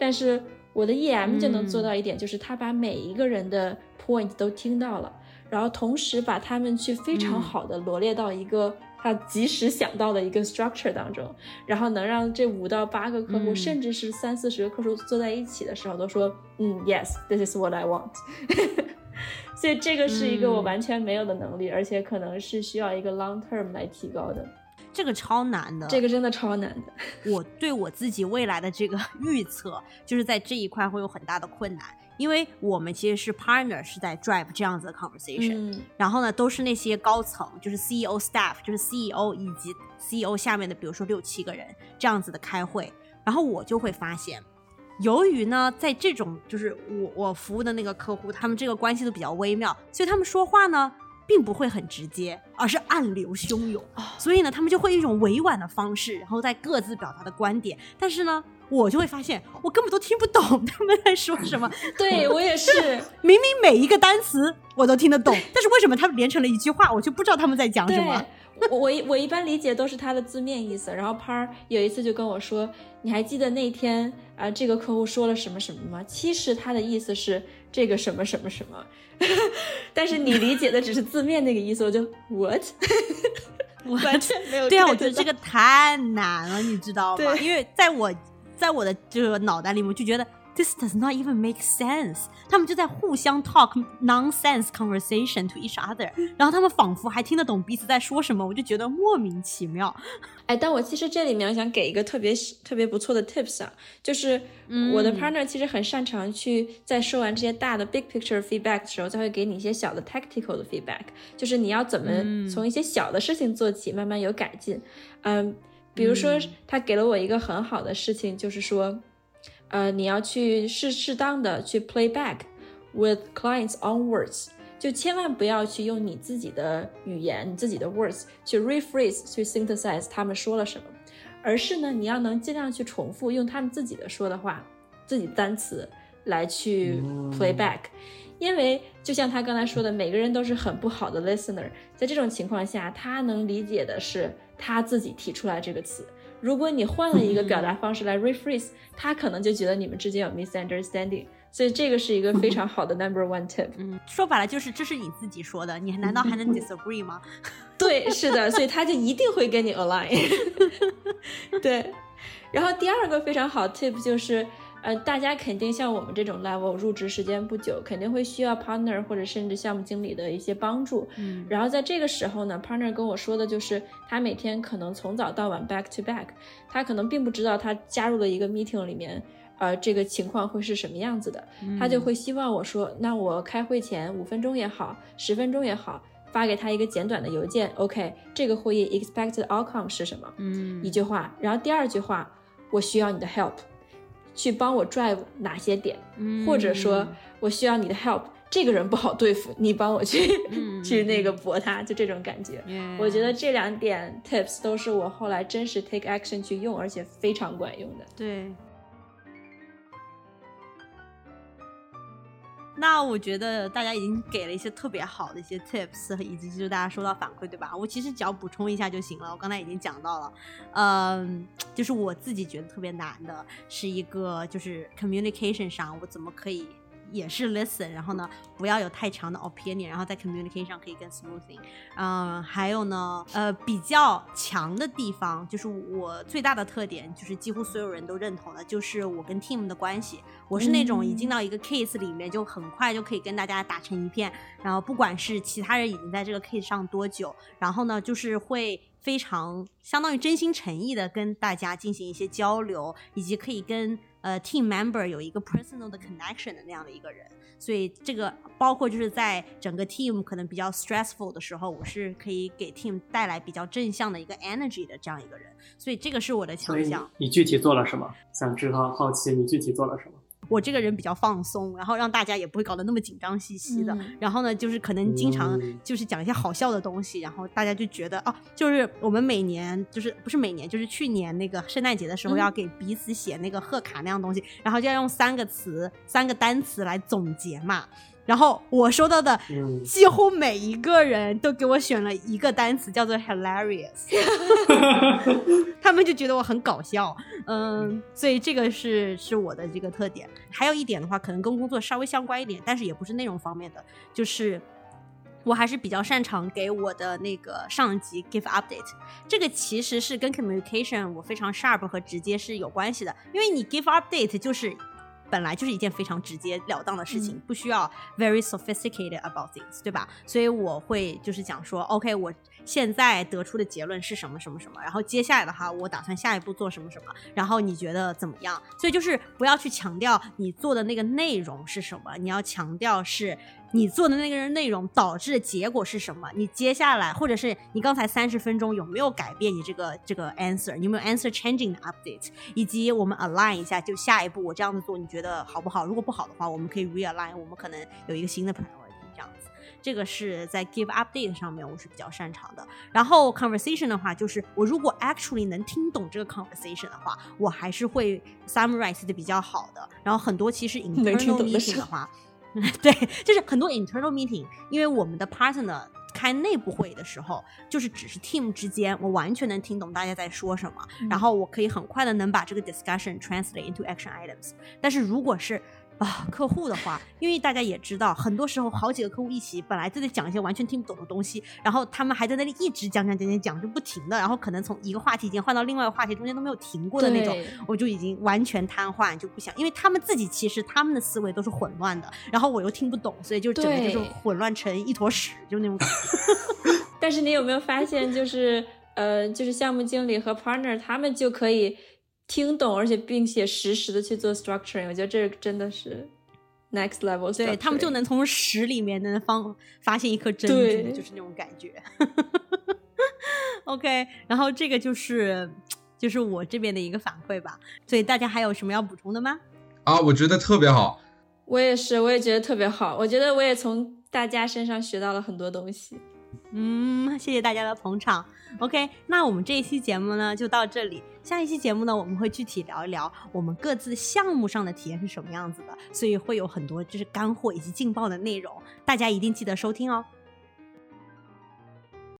[0.05, 0.39] 但是
[0.71, 3.75] 我的 EM 就能做到一点，就是他把每一个人的
[4.05, 5.11] point 都听到了，
[5.49, 11.27] 然后同时把他们去非常好的罗列到一个他及时想到的一个 structure 当中，
[11.65, 18.11] 然后能让这五到八个客户，嗯甚至是三四十个客户坐在一起的时候，都说，嗯，yes，this is what I want。
[19.57, 24.47] 所以这个是一个我嗯完全没有的能力，而且可能是需要一个 long term 来提高的。
[24.95, 27.31] 这个超难的，这个真的超难的。
[27.31, 31.85] 我对我自己未来的这个 预测，就是在这一块会有很大的困难，
[32.17, 41.67] 因为我们其实是 partner 是在 drive 这样子的 conversation，、嗯然后呢都是那些高层，就是 CEO staff，就是 CEO 以及 CEO 下面的，比如说六七个人
[41.99, 42.91] 这样子的开会，
[43.25, 44.41] 然后我就会发现。
[45.01, 50.89] 由于呢，在这种就是我我服务的那个客户，他们这个关系都比较微妙，所以他们说话呢，
[51.27, 53.83] 并不会很直接，而是暗流汹涌。
[54.17, 57.77] 所以呢，他们就会一种委婉的方式，然后再各自表达的观点。
[57.99, 61.69] 但是呢，我就会发现，我根本都听不懂他们在说什么。
[61.97, 62.71] 对我也是。
[63.21, 68.25] 明明每一个单词我都听得懂， 但是为什么他们连成了一句话，我就不知道他们在讲什么？
[68.71, 70.89] 我我一我一般理解都是它的字面意思。
[70.89, 72.69] 然后 Par 有一次就跟我说
[73.03, 74.07] ：“你还记得那天
[74.37, 76.01] 啊、呃这个客户说了什么什么吗？
[76.07, 77.43] 其实他的意思是
[77.75, 78.85] 这个什么什么什么，
[79.93, 82.61] 但是你理解的只是字面那个意思。”我就 What？
[84.03, 87.35] 完全没有对啊，我觉得这个太难了，你知道吗？
[87.35, 88.09] 因为在我
[88.55, 92.25] 在我的这个脑袋里面，我就觉得 this does not even make sense。
[92.49, 99.95] 他们就在互相 talk nonsense conversation to each other，然后他们仿佛还听得懂彼此在说什么，我就觉得莫名其妙。
[100.45, 102.33] 哎，但我其实这里面想给一个特别
[102.63, 104.39] 特别不错的 tips 啊，就是
[104.93, 111.01] 我的 partner 其实很擅长去在说完这些大的 big picture feedback 的时候，再会给你一些小的 tactical 的 feedback，
[111.35, 114.79] 就是你要怎么从一些小的事情做起，慢慢有改进。
[115.23, 115.55] 嗯，
[115.95, 118.99] 比如说他给了我一个很好的事情，就是说，
[119.69, 122.39] 呃，你要去适适当的去 play back
[122.93, 124.47] with clients on words。
[124.77, 130.85] 就千万不要去用你自己的语言、你自己的 words 去 rephrase、去 synthesize 他们说了什么，
[131.41, 134.63] 而是呢，你要能尽量去重复用他们自己的说的话、
[135.07, 135.89] 自己单词
[136.25, 137.01] 来去
[137.31, 137.79] play back。
[138.37, 146.05] 因为就像他刚才说的，每个人都是很不好的 listener，在这种情况下，他能理解的是他自己提出来这个词。
[146.41, 151.25] 如果你换了一个表达方式来 rephrase，他可能就觉得你们之间有 misunderstanding。
[151.51, 153.69] 所以这个是一个非常好的 number one tip。
[153.77, 157.21] 嗯，说白了就是这是你自己说的，你难道还能 disagree 吗？
[157.77, 160.09] 对，是的，所以他就一定会跟你 align。
[161.63, 161.93] 对，
[162.51, 164.45] 然后第二个非常好 tip 就是，
[164.85, 171.07] 呃，大家肯定像我们这种 level 入职时间不久，肯定会需要 partner 或者甚至项目经理的一些帮助。
[171.17, 176.27] 嗯，然后在这个时候呢，partner 跟我说的就是，他每天可能从早到晚 back to back，
[176.69, 179.19] 他可能并不知道他加入了一个 meeting 里面。
[179.57, 181.41] 呃，这个情况会是什么样子的？
[181.79, 187.71] 他就会希望我说，那我开会前五分钟也好，十分钟也好，发给他一个简短的邮件。
[187.75, 190.27] OK，这个会议 expected outcome 是什么？
[190.37, 191.33] 嗯，一句话。
[191.39, 192.29] 然后第二句话，
[192.69, 193.53] 我需要你的 help，
[194.35, 195.97] 去帮我 drive 哪些点？
[196.45, 197.07] 或者说
[197.39, 200.29] 我需要你的 help，这个人不好对付，你帮我去
[200.83, 202.63] 去那个驳他，就这种感觉。
[202.99, 208.05] 我觉得这两点 tips 都是我后来真实 take action 去用，而且非常管用的。
[208.15, 208.51] 对。
[212.77, 217.75] 那我觉得大家已经给了一些特别好的一些 tips，以及就是大家收到反馈，对吧？
[217.75, 219.31] 我其实只要补充一下就行了。
[219.31, 220.33] 我刚才已经讲到了，
[220.73, 226.67] 嗯，就是我自己觉得特别难的是一个就是 communication 上，我怎么可以。
[227.15, 231.59] 也是 listen，然后呢，不要有太强的 opinion，然后在 communication 上可以更 smoothing。
[231.95, 240.19] 嗯，还有呢，呃，比较强的地方就是我最大的特点，就是几乎所有人都认同的，就是我跟 team 的关系。
[240.49, 253.97] 我是那种一进到一个 case 里面就很快就可以跟大家打成一片，然后不管是其他人已经在这个 case 上多久，然后呢，就是会非常相当于真心诚意的跟大家进行一些交流，以及可以跟。
[254.25, 257.27] 呃，team member 有一个 personal 的 connection 的那样的一个人，
[257.59, 267.07] 所以这个包括就是在整个 team 可能比较 stressful 的时候，我是可以给 team 带来比较正向的一个 energy 的这样一个人，所以这个是我的强项。
[267.19, 268.11] 你具体做了什么？
[268.33, 270.13] 想知道，好奇你具体做了什么？
[270.47, 273.97] 我这个人比较放松，然后让大家也不会搞得那么紧张兮兮的。
[274.19, 287.85] 然后呢，就是可能经常就是讲一些好笑的东西，然后大家就觉得哦，就是我们每年就是不是每年，就是去年那个圣诞节的时候要给彼此写那个贺卡那样东西，然后就要用三个词、三个单词来总结嘛。
[288.25, 289.39] 然后我收到的
[289.85, 294.09] 几乎每一个人都给我选了一个单词，叫做 hilarious，
[295.79, 297.15] 他们就觉得我很搞笑，
[297.45, 300.27] 嗯，所以这个是是我的这个特点。
[300.49, 304.59] 还有一点的话，可能跟工作稍微相关一点，但是也不是内容方面的，就是
[305.43, 308.91] 我还是比较擅长给我的那个上级 give update。
[309.27, 314.75] 这个其实是跟 communication 我非常 sharp 和直接是有关系的，因为你 give update 就是。
[315.29, 320.07] 本来就是一件非常直截了当的事情，不需要 very sophisticated about things，对吧？
[320.25, 322.33] 所以我会就是讲说，OK，我
[322.65, 328.61] 现在得出的结论是什么什么什么，然后接下来的话，我打算下一步做什么什么，然后你觉得怎么样？
[328.77, 333.37] 所以就是不要去强调你做的那个内容是什么，你要强调是。
[333.71, 336.29] 你做的那个人内容导致的结果是什么？
[336.33, 340.77] 你接下来或者是你刚才三十分钟有没有改变你这个这个 answer？
[340.77, 342.29] 你有没有 answer changing 的 update？
[342.53, 345.85] 以及我们 align 一下，就下一步我这样子做，你觉得好不好？
[345.85, 348.63] 如果不好的话，我们可以 realign，我们可能有一个新的 plan
[349.85, 352.67] 这个是在 give update 上面我是比较擅长的。
[352.91, 359.87] 然后 conversation 的话，就是我如果 actually 能听懂这个 conversation 的话，我还是会 summarize 的比较好的。
[360.03, 362.09] 然后很多其实 internal meeting 的话。
[362.81, 362.91] 对，
[363.23, 374.53] 就是很多 internal meeting，因为我们的 partner 开内部会议的时候，就是只是 team 之间，我完全能听懂大家在说什么，然后我可以很快的能把这个 discussion translate into action items。
[374.81, 375.61] 但是如果是
[375.97, 387.37] 啊，客户的话，因为大家也知道，很多时候好几个客户一起，本来就在讲一些完全听不懂的东西，然后他们还在那里一直讲讲讲讲讲就不停的，然后可能从一个话题已经换到另外一个话题，中间都没有停过的那种，
[387.67, 396.75] 我就已经完全瘫痪，就不想，因为他们自己其实他们的思维都是混乱的，然后我又听不懂，所以就整个就是混乱成一坨屎，就那种感觉。
[396.99, 398.65] 但是你有没有发现，就是
[398.95, 401.77] 呃，就是项目经理和 partner 他们就可以
[402.27, 406.07] 听懂，而且并且实时的去做 structuring，我觉得这真的是
[406.71, 407.35] next level。
[407.35, 411.73] 对他们就能从屎里面能方发现一颗珍对珠，就是那种感觉。
[413.65, 415.49] OK，然后这个就是
[415.97, 417.59] 就是我这边的一个反馈吧。
[417.87, 419.39] 所以大家还有什么要补充的吗？
[419.83, 420.99] 啊，我觉得特别好。
[421.45, 422.97] 我也是，我也觉得特别好。
[422.97, 425.99] 我觉得我也从大家身上学到了很多东西。
[426.51, 428.25] 嗯，谢谢大家的捧场。
[428.59, 431.03] OK，那我们这一期节目呢就到这里。
[431.23, 438.53] 下一期节目呢，我们会具体聊一聊我们各自项目上的体验是什么样子的，所以会有很多就是干货以及劲爆的内容，
[438.85, 440.05] 大家一定记得收听哦。